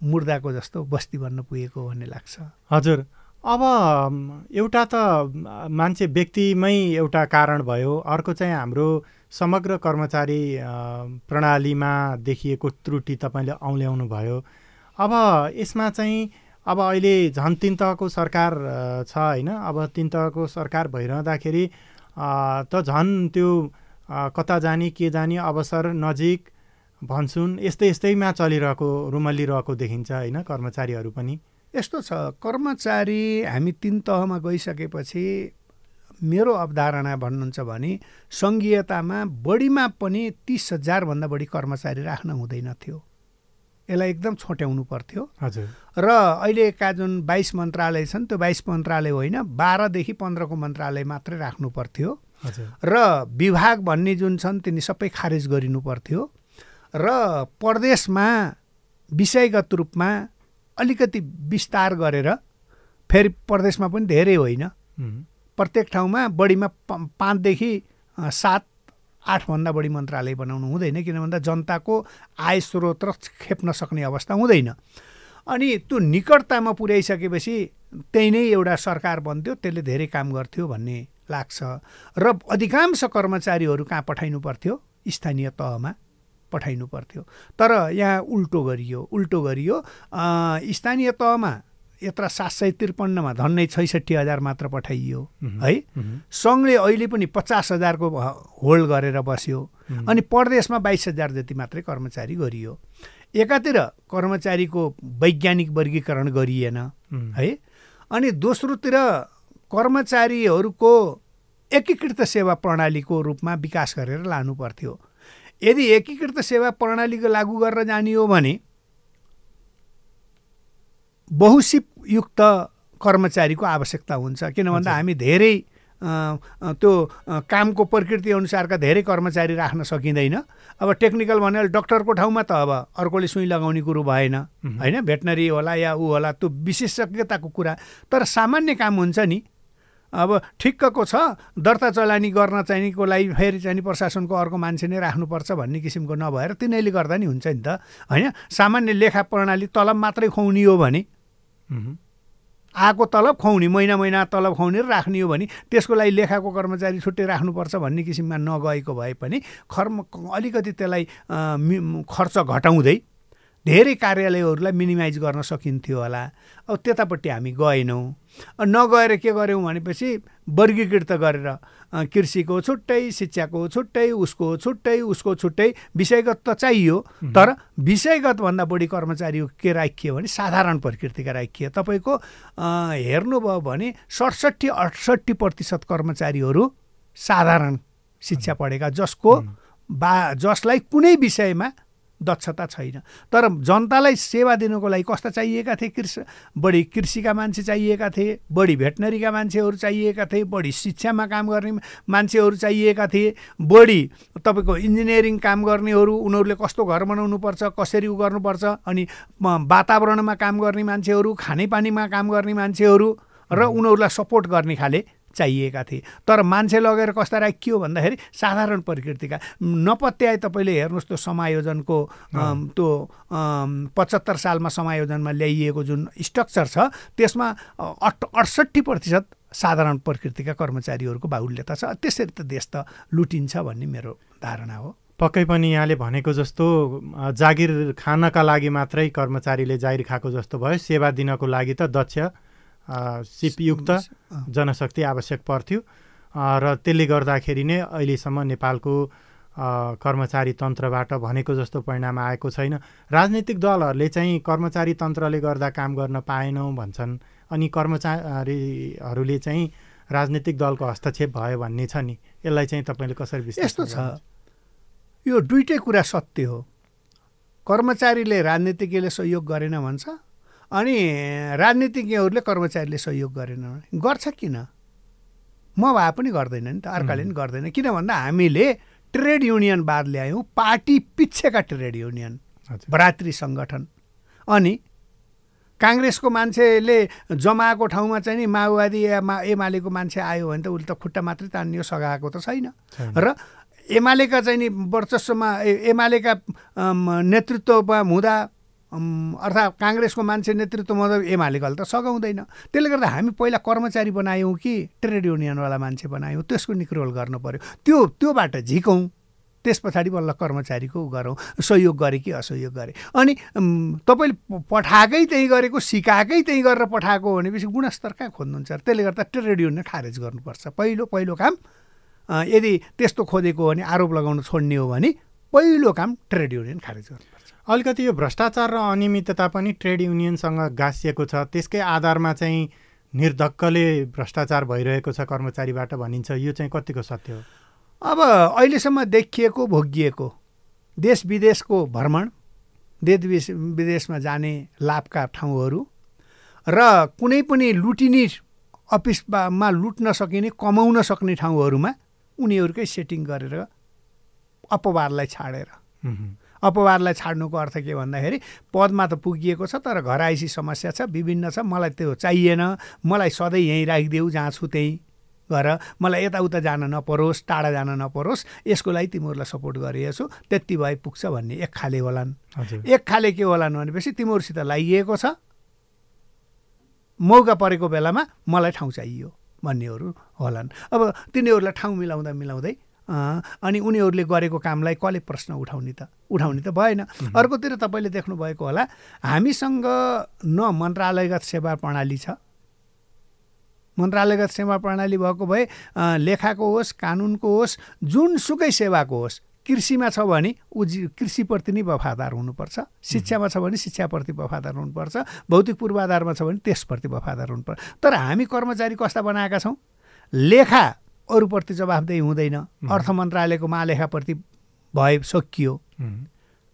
मुर्दाको 0.00 0.52
जस्तो 0.52 0.84
बस्ती 0.84 1.18
बन्न 1.18 1.42
पुगेको 1.48 1.86
भन्ने 1.88 2.06
लाग्छ। 2.06 2.34
हजुर। 2.72 3.04
अब 3.46 3.62
एउटा 4.54 4.84
त 4.92 4.94
मान्छे 5.70 6.06
व्यक्तिमै 6.14 6.72
एउटा 6.98 7.24
कारण 7.34 7.62
भयो। 7.62 7.92
अर्को 8.14 8.32
चाहिँ 8.34 8.54
हाम्रो 8.54 8.86
समग्र 9.32 9.76
कर्मचारी 9.84 10.40
प्रणालीमा 11.28 11.92
देखिएको 12.26 12.70
त्रुटि 12.84 13.16
तपाईँले 13.22 13.52
औल्याउनु 13.62 14.06
भयो। 14.08 14.36
अब 14.98 15.12
यसमा 15.56 15.88
चाहिँ 15.90 16.30
अब 16.66 16.80
अहिले 16.80 17.14
झन् 17.30 17.56
तिन 17.62 17.76
तहको 17.76 18.08
सरकार 18.08 18.52
छ 19.08 19.16
होइन। 19.16 19.48
अब 19.48 19.84
तिन 19.94 20.08
तहको 20.08 20.46
सरकार 20.46 20.88
भइरहँदाखेरि 20.90 21.64
त 22.66 22.82
झन् 22.82 23.28
त्यो 23.30 23.50
कता 24.36 24.58
जाने 24.58 24.90
के 24.90 25.10
जाने 25.10 25.36
अवसर 25.46 25.92
नजिक 25.94 26.48
भन्छुन्। 27.02 27.58
यस्तै 27.62 27.88
यस्तैमा 27.90 28.32
चलिरहेको 28.32 28.88
रुमल्लिरहेको 29.10 29.74
देखिन्छ 29.76 30.10
होइन 30.12 30.42
कर्मचारीहरू 30.42 31.10
पनि। 31.10 31.38
यस्तो 31.76 32.00
छ 32.00 32.12
कर्मचारी 32.40 33.44
हामी 33.44 33.72
तिन 33.72 34.00
तहमा 34.00 34.38
गइसकेपछि 34.38 35.24
मेरो 36.22 36.52
अवधारणा 36.54 37.16
भन्नुहुन्छ 37.16 37.60
भने 37.60 37.92
सङ्घीयतामा 38.32 39.18
बढीमा 39.44 39.86
पनि 40.00 40.22
तिस 40.46 40.72
हजारभन्दा 40.72 41.26
बढी 41.28 41.44
कर्मचारी 41.44 42.02
राख्न 42.02 42.30
हुँदैन 42.30 42.72
थियो। 42.72 42.96
यसलाई 43.88 44.10
एकदम 44.10 44.34
छोट्याउनु 44.34 44.84
पर्थ्यो। 44.84 45.22
हजुर। 45.42 45.68
र 45.98 46.08
अहिलेका 46.08 46.92
जुन 46.92 47.12
बाइस 47.22 47.54
मन्त्रालय 47.54 48.06
छन् 48.06 48.26
त्यो 48.26 48.38
बाइस 48.38 48.62
मन्त्रालय 48.68 49.10
होइन 49.10 49.36
बाह्रदेखि 49.60 50.12
पन्ध्रको 50.12 50.56
मन्त्रालय 50.56 51.04
मात्रै 51.04 51.38
राख्नु 51.38 51.70
पर्थ्यो। 51.70 52.10
र 52.84 52.94
विभाग 53.36 53.76
भन्ने 53.84 54.14
जुन 54.16 54.36
छन् 54.36 54.60
तिनी 54.60 54.80
सबै 54.80 55.08
खारेज 55.08 55.46
गरिनु 55.48 55.80
पर्थ्यो। 55.80 56.20
र 56.96 57.06
प्रदेशमा 57.60 58.28
विषयगत 59.10 59.74
रूपमा 59.74 60.10
अलिकति 60.78 61.20
विस्तार 61.50 61.94
गरेर 61.94 62.28
फेरि 63.10 63.28
प्रदेशमा 63.48 63.88
पनि 63.88 64.06
धेरै 64.06 64.34
होइन। 64.34 64.68
प्रत्येक 65.58 65.88
ठाउँमा 65.92 66.26
बढीमा 66.28 66.68
पाँचदेखि 66.90 67.70
सात 68.18 68.64
आठभन्दा 69.24 69.72
बढी 69.72 69.88
मन्त्रालय 69.88 70.34
बनाउनु 70.34 70.66
हुँदैन 70.66 71.02
किन 71.04 71.18
भन्दा 71.20 71.38
जनताको 71.38 71.94
आय 72.38 72.60
स्रोत 72.60 73.04
र 73.04 73.12
खेप्न 73.40 73.72
सक्ने 73.72 74.02
अवस्था 74.02 74.34
हुँदैन। 74.34 74.70
अनि 75.46 75.68
त्यो 75.88 75.98
निकटतामा 75.98 76.72
पुर्याइसकेपछि 76.72 77.56
त्यही 78.12 78.30
नै 78.30 78.42
एउटा 78.50 78.76
सरकार 78.76 79.20
बन्थ्यो 79.20 79.54
त्यसले 79.54 79.82
धेरै 79.82 80.06
काम 80.06 80.32
गर्थ्यो 80.32 80.66
भन्ने 80.68 80.98
लाग्छ। 81.30 81.58
र 82.18 82.24
अधिकांश 82.50 83.04
कर्मचारीहरू 83.04 83.84
कहाँ 83.84 84.04
पठाइनु 84.08 84.40
पर्थ्यो? 84.40 84.74
स्थानीय 85.08 85.50
तहमा। 85.58 85.90
पठाइनु 86.52 86.86
पर्थ्यो। 86.86 87.22
तर 87.58 87.90
यहाँ 87.92 88.20
उल्टो 88.20 88.62
गरियो 88.64 89.00
उल्टो 89.12 89.42
गरियो। 89.42 89.82
स्थानीय 90.72 91.10
तहमा 91.12 91.52
यत्र 92.02 92.28
सात 92.28 92.50
सय 92.50 92.70
त्रिपन्नमा 92.72 93.32
धन्नै 93.32 93.66
छैसठी 93.66 94.14
हजार 94.14 94.40
मात्र 94.40 94.68
पठाइयो 94.68 95.20
है? 95.62 95.74
सङ्घले 96.30 96.74
अहिले 96.76 97.06
पनि 97.06 97.26
पचास 97.26 97.72
हजारको 97.72 98.08
होल्ड 98.62 98.86
गरेर 98.86 99.20
बस्यो। 99.20 99.60
अनि 100.08 100.20
प्रदेशमा 100.20 100.78
बाइस 100.78 101.08
हजार 101.08 101.30
जति 101.32 101.54
मात्रै 101.54 101.82
कर्मचारी 101.82 102.34
गरियो। 102.36 102.78
एकातिर 103.34 103.78
कर्मचारीको 104.10 104.82
वैज्ञानिक 105.20 105.70
वर्गीकरण 105.70 106.30
गरिएन 106.30 106.76
है? 107.36 107.48
अनि 108.10 108.30
दोस्रोतिर 108.44 108.94
कर्मचारीहरूको 109.72 110.92
एकीकृत 111.70 112.22
सेवा 112.22 112.54
प्रणालीको 112.54 113.20
रूपमा 113.22 113.54
विकास 113.54 113.94
गरेर 113.98 114.24
लानु 114.24 114.54
पर्थ्यो। 114.54 115.00
यदि 115.62 115.84
एकीकृत 115.94 116.40
सेवा 116.42 116.70
प्रणालीको 116.76 117.28
लागू 117.28 117.56
गरेर 117.58 117.84
जाने 117.86 118.12
हो 118.12 118.26
भने 118.26 118.58
बहुसिप 121.30 121.86
युक्त 122.08 122.40
कर्मचारीको 123.00 123.64
आवश्यकता 123.66 124.14
हुन्छ। 124.14 124.44
किन 124.56 124.70
भन्दा 124.70 124.92
हामी 124.92 125.14
धेरै 125.14 125.54
त्यो 126.76 126.92
कामको 127.50 127.84
प्रकृति 127.84 128.30
अनुसारका 128.30 128.76
धेरै 128.76 129.02
कर्मचारी 129.02 129.54
राख्न 129.56 129.82
सकिँदैन। 129.82 130.36
अब 130.80 130.92
टेक्निकल 131.00 131.38
भनेर 131.40 131.66
डक्टरको 131.72 132.12
ठाउँमा 132.12 132.42
त 132.44 132.52
अब 132.52 132.70
अर्कोले 132.94 133.26
सुई 133.26 133.46
लगाउने 133.48 133.80
कुरो 133.80 134.02
भएन। 134.04 134.34
होइन? 134.76 135.00
भेटनरी 135.00 135.48
होला 135.48 135.74
या 135.74 135.94
ऊ 135.96 136.04
होला 136.06 136.32
त्यो 136.36 136.48
विशेषज्ञताको 136.48 137.48
कुरा। 137.48 137.76
तर 138.12 138.24
सामान्य 138.28 138.74
काम 138.76 138.94
हुन्छ 138.96 139.18
नि। 139.18 139.42
अब 140.12 140.40
ठिक्कको 140.60 141.04
छ 141.04 141.14
दर्ता 141.58 141.90
चलानी 141.90 142.30
गर्न 142.30 142.62
चाहिनेको 142.62 143.04
लागि 143.04 143.28
फेरि 143.32 143.60
चाहिँ 143.60 143.82
प्रशासनको 143.82 144.34
अर्को 144.34 144.56
मान्छे 144.56 144.86
नै 144.86 144.98
राख्नुपर्छ 145.00 145.52
भन्ने 145.52 145.80
किसिमको 145.80 146.14
नभएर 146.14 146.52
तिनीहरूले 146.60 146.90
गर्दा 146.90 147.16
नि 147.16 147.26
हुन्छ 147.26 147.46
नि 147.46 147.62
त। 147.62 147.68
होइन? 148.10 148.30
सामान्य 148.50 148.92
लेखा 148.92 149.22
प्रणाली 149.22 149.66
तलब 149.66 149.96
मात्रै 149.96 150.28
खुवाउने 150.28 150.62
हो 150.62 150.76
भने। 150.78 151.00
आएको 152.76 153.04
तलब 153.08 153.36
खुवाउने 153.40 153.68
महिना 153.68 153.96
महिना 153.96 154.24
तलब 154.28 154.54
खुवाउने 154.54 154.80
र 154.80 154.86
राख्ने 154.86 155.20
हो 155.20 155.28
भने 155.28 155.46
त्यसको 155.70 155.94
लागि 155.94 156.10
लेखाको 156.10 156.50
कर्मचारी 156.52 157.00
छुट्टै 157.00 157.24
राख्नुपर्छ 157.24 157.76
भन्ने 157.76 158.02
किसिममा 158.04 158.36
नगएको 158.36 158.92
भए 158.94 159.12
पनि 159.16 159.40
खर्म 159.70 160.04
अलिकति 160.12 160.72
त्यसलाई 160.72 161.04
खर्च 162.04 162.38
घटाउँदै 162.38 162.96
धेरै 163.66 163.94
कार्यालयहरूलाई 163.98 164.72
मिनिमाइज 164.72 165.18
गर्न 165.18 165.42
सकिन्थ्यो 165.42 165.98
होला। 165.98 166.22
अब 166.70 166.76
त्यतापट्टि 166.84 167.28
हामी 167.28 167.52
गएनौँ। 167.58 168.04
नगएर 168.62 169.16
के 169.16 169.32
गऱ्यौँ 169.32 169.62
भनेपछि 169.62 170.08
वर्गीकृत 170.48 171.12
गरेर 171.12 171.48
कृषिको 172.14 172.60
छुट्टै 172.60 173.10
शिक्षाको 173.10 173.66
छुट्टै 173.68 174.10
उसको 174.12 174.56
छुट्टै 174.56 174.98
उसको 175.00 175.34
छुट्टै 175.34 175.68
विषयगत 175.96 176.38
त 176.46 176.54
चाहियो 176.62 176.96
तर 177.34 177.54
विषयगतभन्दा 177.88 178.64
बढी 178.64 178.86
कर्मचारी 178.86 179.40
के 179.60 179.72
राखियो 179.72 180.14
भने 180.14 180.28
साधारण 180.30 180.78
प्रकृतिका 180.78 181.32
राखिए 181.32 181.68
तपाईँको 181.74 182.14
हेर्नुभयो 182.54 183.60
भने 183.66 183.92
सडसट्ठी 184.18 184.68
अठसट्ठी 184.68 185.32
प्रतिशत 185.42 185.84
कर्मचारीहरू 185.90 186.70
साधारण 187.16 187.78
शिक्षा 188.22 188.54
पढेका 188.54 188.88
जसको 189.00 189.34
बा 189.90 190.12
जसलाई 190.34 190.78
कुनै 190.92 191.14
विषयमा 191.16 191.70
दक्षता 192.22 192.66
छैन। 192.66 193.00
तर 193.32 193.48
जनतालाई 193.62 194.16
सेवा 194.16 194.54
दिनुको 194.56 194.88
लागि 194.88 195.04
कस्ता 195.08 195.30
चाहिएका 195.30 195.74
थिए? 195.74 195.88
कृषि 195.88 196.22
बढी 196.58 196.82
कृषिका 196.84 197.34
मान्छे 197.34 197.62
चाहिएका 197.62 198.08
थिए 198.10 198.38
बढी 198.52 198.76
भेटनरीका 198.76 199.30
मान्छेहरू 199.32 199.76
चाहिएका 199.76 200.26
थिए 200.26 200.44
बढी 200.44 200.72
शिक्षामा 200.72 201.26
काम 201.26 201.50
गर्ने 201.50 201.72
मान्छेहरू 202.08 202.56
चाहिएका 202.56 203.06
थिए 203.06 203.34
बढी 203.60 204.00
तपाईँको 204.38 204.76
इन्जिनियरिङ 204.76 205.38
काम 205.38 205.64
गर्नेहरू 205.64 206.16
उनीहरूले 206.16 206.54
कस्तो 206.60 206.84
घर 206.84 207.04
बनाउनुपर्छ 207.04 207.62
कसरी 207.78 208.06
उ 208.06 208.16
गर्नुपर्छ 208.16 208.64
अनि 208.86 209.06
वातावरणमा 209.42 210.34
काम 210.34 210.60
गर्ने 210.60 210.82
मान्छेहरू 210.82 211.34
खानेपानीमा 211.34 212.06
काम 212.08 212.30
गर्ने 212.32 212.54
मान्छेहरू 212.54 213.08
र 213.50 213.62
उनीहरूलाई 213.62 214.08
सपोर्ट 214.10 214.46
गर्ने 214.46 214.74
खाले 214.76 215.04
चाहिएका 215.36 215.82
थिए। 215.84 216.02
तर 216.24 216.42
मान्छे 216.42 216.80
लगेर 216.80 217.12
कस्ता 217.12 217.38
राखियो 217.38 217.78
भन्दाखेरि 217.78 218.16
साधारण 218.32 218.80
प्रकृतिका। 218.80 219.38
नपत्याए 219.62 220.36
तपाईँले 220.42 220.72
हेर्नुहोस् 220.80 221.06
त्यो 221.06 221.16
समायोजनको 221.20 221.96
त्यो 222.72 222.88
पचहत्तर 223.92 224.36
सालमा 224.36 224.68
समायोजनमा 224.68 225.30
ल्याइएको 225.30 225.82
जुन 225.84 226.08
स्ट्रक्चर 226.16 226.66
छ 226.66 226.76
त्यसमा 227.16 227.46
अठ 227.78 228.24
अडसट्ठी 228.32 228.80
प्रतिशत 228.80 229.24
साधारण 229.52 229.96
प्रकृतिका 230.04 230.52
कर्मचारीहरूको 230.52 231.28
बाहुल्यता 231.28 231.74
छ। 231.74 231.84
त्यसरी 231.96 232.32
त 232.32 232.40
देश 232.44 232.68
त 232.72 232.84
लुटिन्छ 233.14 233.56
भन्ने 233.56 233.86
मेरो 233.86 234.12
धारणा 234.42 234.76
हो। 234.76 234.96
पक्कै 235.16 235.44
पनि 235.48 235.72
यहाँले 235.72 235.96
भनेको 235.96 236.32
जस्तो 236.32 236.64
जागिर 237.32 237.96
खानका 237.96 238.42
लागि 238.42 238.68
मात्रै 238.68 239.08
कर्मचारीले 239.16 239.76
जागिर 239.80 240.02
खाएको 240.04 240.28
जस्तो 240.30 240.58
भयो 240.60 240.76
सेवा 240.76 241.08
दिनको 241.16 241.46
लागि 241.46 241.74
त 241.74 241.88
दक्ष। 241.88 242.18
सिपयुक्त 242.88 243.90
जनशक्ति 244.50 245.02
आवश्यक 245.02 245.40
पर्थ्यो। 245.46 245.80
र 246.34 246.74
त्यसले 246.84 247.06
गर्दाखेरि 247.06 247.64
नै 247.64 247.78
अहिलेसम्म 247.88 248.40
नेपालको 248.52 248.94
कर्मचारी 249.56 250.52
तन्त्रबाट 250.52 251.12
भनेको 251.16 251.54
जस्तो 251.54 251.80
परिणाम 251.80 252.18
आएको 252.18 252.50
छैन। 252.50 252.74
राजनीतिक 253.08 253.58
दलहरूले 253.58 254.08
चाहिँ 254.08 254.38
कर्मचारी 254.44 254.94
तन्त्रले 254.94 255.40
गर्दा 255.40 255.70
काम 255.70 255.94
गर्न 255.96 256.20
पाएनौँ 256.20 256.74
भन्छन्। 256.76 257.18
अनि 257.50 257.68
कर्मचारीहरूले 257.68 259.38
चाहिँ 259.38 259.64
राजनीतिक 260.12 260.56
दलको 260.58 260.84
हस्तक्षेप 260.84 261.30
भयो 261.36 261.58
भन्ने 261.58 261.86
छ 261.86 261.96
नि। 262.04 262.16
यसलाई 262.44 262.66
चाहिँ 262.66 262.84
तपाईँले 262.84 263.14
कसरी 263.16 263.52
यस्तो 263.56 263.84
छ। 263.86 264.20
यो 265.26 265.40
दुइटै 265.40 265.78
कुरा 265.78 266.02
सत्य 266.02 266.44
हो। 266.44 266.58
कर्मचारीले 267.66 268.42
राजनीतिज्ञले 268.42 269.10
सहयोग 269.10 269.44
गरेन 269.46 269.80
भन्छ। 269.80 270.04
अनि 270.72 270.96
राजनीतिज्ञहरूले 271.56 272.40
कर्मचारीले 272.40 272.98
सहयोग 272.98 273.32
गरेन। 273.34 273.64
गर्छ 273.94 274.28
किन? 274.34 274.56
म 275.78 275.82
भए 275.94 276.10
पनि 276.16 276.30
गर्दैन 276.32 276.68
नि 276.68 276.80
त 276.80 276.86
अर्काले 276.90 277.22
पनि 277.22 277.34
गर्दैन। 277.34 277.70
किन 277.70 277.86
भन्दा 277.92 278.14
हामीले 278.14 278.66
ट्रेड 279.14 279.42
युनियनवाद 279.44 280.06
ल्यायौँ 280.08 280.42
पार्टी 280.56 280.98
पिच्छेका 281.16 281.60
ट्रेड 281.70 281.96
युनियन 281.96 282.32
भ्रातृ 282.90 283.30
सङ्गठन। 283.30 283.82
अनि 284.48 284.72
काङ्ग्रेसको 285.80 286.28
मान्छेले 286.30 286.98
जमाएको 287.30 287.86
ठाउँमा 287.86 288.18
चाहिँ 288.24 288.38
नि 288.40 288.46
माओवादी 288.48 289.00
मा 289.20 289.34
एमालेको 289.52 289.90
मान्छे 289.90 290.20
आयो 290.20 290.48
भने 290.48 290.62
त 290.64 290.68
उसले 290.72 290.86
त 290.88 290.98
खुट्टा 290.98 291.20
मात्रै 291.22 291.48
तान्ने 291.52 291.82
सघाएको 291.84 292.28
त 292.32 292.36
छैन। 292.42 292.72
र 293.14 293.36
एमालेका 293.86 294.40
चाहिँ 294.40 294.58
नि 294.58 294.68
वर्चस्वमा 294.90 295.48
एमालेका 295.92 296.32
नेतृत्वमा 297.22 297.98
हुँदा 298.00 298.34
अर्थात् 298.96 299.76
काङ्ग्रेसको 299.80 300.22
मान्छे 300.22 300.52
नेतृत्वमा 300.54 301.06
त 301.08 301.12
एमालेकोले 301.28 301.76
त 301.76 301.82
सघाउँदैन। 301.84 302.40
त्यसले 302.72 302.88
गर्दा 302.90 303.08
हामी 303.08 303.30
पहिला 303.36 303.58
कर्मचारी 303.60 304.10
बनायौँ 304.10 304.54
कि 304.56 304.72
ट्रेड 305.02 305.24
युनियनवाला 305.26 305.78
मान्छे 305.78 306.08
बनायौँ 306.08 306.42
त्यसको 306.42 306.72
निक्रोल 306.72 307.10
गर्नु 307.12 307.38
पऱ्यो 307.38 307.60
त्यो 307.84 307.96
त्योबाट 308.20 308.56
झिकौँ 308.64 309.00
त्यस 309.64 309.78
पछाडि 309.82 310.10
बल्ल 310.14 310.30
कर्मचारीको 310.38 310.98
गरौँ 311.10 311.34
सहयोग 311.58 311.96
गरे 311.98 312.18
कि 312.22 312.30
असहयोग 312.38 312.72
गरे। 312.72 312.92
अनि 313.18 313.32
तपाईँले 314.06 314.62
पठाएकै 314.70 315.24
त्यहीँ 315.26 315.48
गरेको 315.50 315.78
सिकाएकै 315.82 316.40
त्यहीँ 316.46 316.62
गरेर 316.62 316.86
पठाएको 316.86 317.26
भनेपछि 317.36 317.66
गुणस्तर 317.66 318.12
कहाँ 318.14 318.30
खोज्नुहुन्छ? 318.30 318.72
त्यसले 318.86 319.02
गर्दा 319.02 319.22
ट्रेड 319.26 319.60
युनियन 319.60 319.82
खारेज 319.82 320.18
गर्नुपर्छ। 320.22 320.70
पहिलो 320.70 321.04
पहिलो 321.10 321.34
काम 321.34 321.54
यदि 322.46 322.72
त्यस्तो 322.98 323.24
खोजेको 323.26 323.62
हो 323.62 323.68
भने 323.70 323.82
आरोप 323.82 324.12
लगाउन 324.14 324.40
छोड्ने 324.46 324.76
हो 324.78 324.86
भने 324.86 325.10
पहिलो 325.56 325.92
काम 325.92 326.14
ट्रेड 326.30 326.52
युनियन 326.52 326.78
खारेज 326.84 327.08
गर्नु 327.10 327.72
अलिकति 327.72 328.06
यो 328.06 328.12
भ्रष्टाचार 328.12 328.70
र 328.70 328.76
अनियमितता 328.76 329.46
पनि 329.48 329.72
ट्रेड 329.72 330.00
युनियनसँग 330.00 330.58
गाँसिएको 330.76 331.24
छ। 331.24 331.34
त्यसकै 331.48 331.78
आधारमा 331.80 332.32
चाहिँ 332.32 332.68
निर्धक्कले 333.14 333.84
भ्रष्टाचार 334.12 334.64
भइरहेको 334.64 335.12
छ 335.12 335.20
कर्मचारीबाट 335.24 335.94
भनिन्छ। 335.94 336.30
यो 336.36 336.52
चाहिँ 336.52 336.70
कतिको 336.74 337.02
सत्य 337.02 337.32
हो? 337.32 337.40
अब 338.02 338.20
अहिलेसम्म 338.52 339.04
देखिएको 339.04 339.66
भोगिएको 339.66 340.28
देश 340.98 341.24
विदेशको 341.26 341.84
भ्रमण 341.86 342.28
देश 343.02 343.50
विदेशमा 343.50 344.18
जाने 344.18 344.52
लाभका 344.82 345.24
ठाउँहरू 345.34 345.80
र 346.66 346.80
कुनै 347.16 347.40
पनि 347.48 347.72
लुटिने 347.72 348.26
अफिसमा 348.92 349.70
लुट्न 349.70 350.12
सकिने 350.12 350.50
कमाउन 350.60 351.02
सक्ने 351.02 351.34
ठाउँहरूमा 351.34 351.92
उनीहरूकै 352.38 352.86
सेटिङ 352.86 353.24
गरेर 353.24 353.56
अपवादलाई 354.70 355.26
छाडेर। 355.26 355.68
अपवादलाई 356.62 357.14
छाड्नुको 357.14 357.56
अर्थ 357.56 357.78
के 357.78 357.94
भन्दाखेरि 357.94 358.38
पदमा 358.74 359.06
त 359.06 359.12
पुगिएको 359.20 359.66
छ 359.66 359.74
तर 359.84 360.00
घर 360.00 360.20
आइसी 360.20 360.48
समस्या 360.48 360.90
छ 360.90 361.00
विभिन्न 361.10 361.50
छ 361.50 361.58
मलाई 361.62 361.90
त्यो 361.94 362.14
चाहिएन 362.16 362.62
मलाई 363.06 363.30
सधैँ 363.30 363.60
यहीँ 363.60 363.86
राखिदेऊ 363.86 364.30
जहाँ 364.30 364.50
छु 364.50 364.66
त्यहीँ 364.66 364.98
गर 365.50 365.66
मलाई 366.02 366.24
यताउता 366.24 366.60
जान 366.60 366.90
नपरोस् 366.90 367.44
टाढा 367.46 367.70
जान 367.70 367.90
नपरोस् 368.02 368.46
यसको 368.66 368.90
लागि 368.90 369.06
तिमीहरूलाई 369.14 369.46
सपोर्ट 369.46 369.76
गरिएको 369.78 370.12
छु 370.12 370.24
त्यति 370.50 370.76
भए 370.76 370.94
पुग्छ 371.04 371.26
भन्ने 371.26 371.54
एक 371.62 371.70
खाले 371.70 371.98
होलान्। 372.02 372.34
एक 372.82 373.02
खाले 373.06 373.32
के 373.32 373.42
होलान् 373.42 373.76
भनेपछि 373.76 374.10
तिमीहरूसित 374.18 374.58
लागिएको 374.58 375.16
छ 375.16 375.38
मौका 377.20 377.54
परेको 377.54 377.88
बेलामा 377.88 378.22
मलाई 378.48 378.70
ठाउँ 378.74 378.90
चाहियो 378.92 379.28
भन्नेहरू 379.62 380.08
होलान्। 380.40 380.68
अब 380.92 381.00
तिनीहरूलाई 381.30 381.72
ठाउँ 381.78 381.94
मिलाउँदा 381.96 382.32
मिलाउँदै 382.32 382.74
अनि 383.06 383.78
उनीहरूले 383.78 384.24
गरेको 384.24 384.58
कामलाई 384.58 384.94
कसले 384.98 385.20
प्रश्न 385.22 385.54
उठाउने 385.54 385.92
त? 385.92 386.08
उठाउने 386.30 386.62
त 386.62 386.68
भएन। 386.74 387.00
अर्कोतिर 387.32 387.76
तपाईँले 387.78 388.10
देख्नुभएको 388.10 388.64
होला 388.64 388.84
हामीसँग 389.22 389.86
न 390.44 390.58
मन्त्रालयगत 390.74 391.42
सेवा 391.42 391.74
प्रणाली 391.78 392.18
छ। 392.18 392.36
मन्त्रालयगत 393.96 394.50
सेवा 394.50 394.76
प्रणाली 394.78 395.16
भएको 395.16 395.44
भए 395.46 395.62
लेखाको 396.18 396.66
होस् 396.74 396.92
कानुनको 397.00 397.48
होस् 397.48 397.78
जुनसुकै 398.04 398.70
सेवाको 398.70 399.16
होस् 399.22 399.40
कृषिमा 399.66 400.08
छ 400.14 400.22
भने 400.22 400.54
ऊ 400.76 400.84
कृषिप्रति 401.18 401.72
नै 401.72 401.82
वफादार 401.82 402.32
हुनुपर्छ। 402.32 402.76
शिक्षामा 403.02 403.48
छ 403.48 403.56
भने 403.58 403.76
शिक्षाप्रति 403.76 404.32
वफादार 404.32 404.74
हुनुपर्छ। 404.74 405.16
भौतिक 405.50 405.76
पूर्वाधारमा 405.78 406.32
छ 406.34 406.42
भने 406.42 406.58
त्यसप्रति 406.62 407.08
वफादार 407.08 407.48
हुनुपर्छ। 407.50 407.78
तर 408.02 408.14
हामी 408.14 408.44
कर्मचारी 408.46 408.94
कस्ता 408.94 409.22
बनाएका 409.22 409.58
छौँ? 409.58 409.74
लेखा 410.32 410.84
अरूप्रति 411.28 411.74
जवाफदेही 411.74 412.18
हुँदैन। 412.20 412.54
अर्थ 412.90 413.10
मन्त्रालयको 413.10 413.66
महालेखाप्रति 413.66 414.34
भए 414.94 415.18
सकियो। 415.24 415.80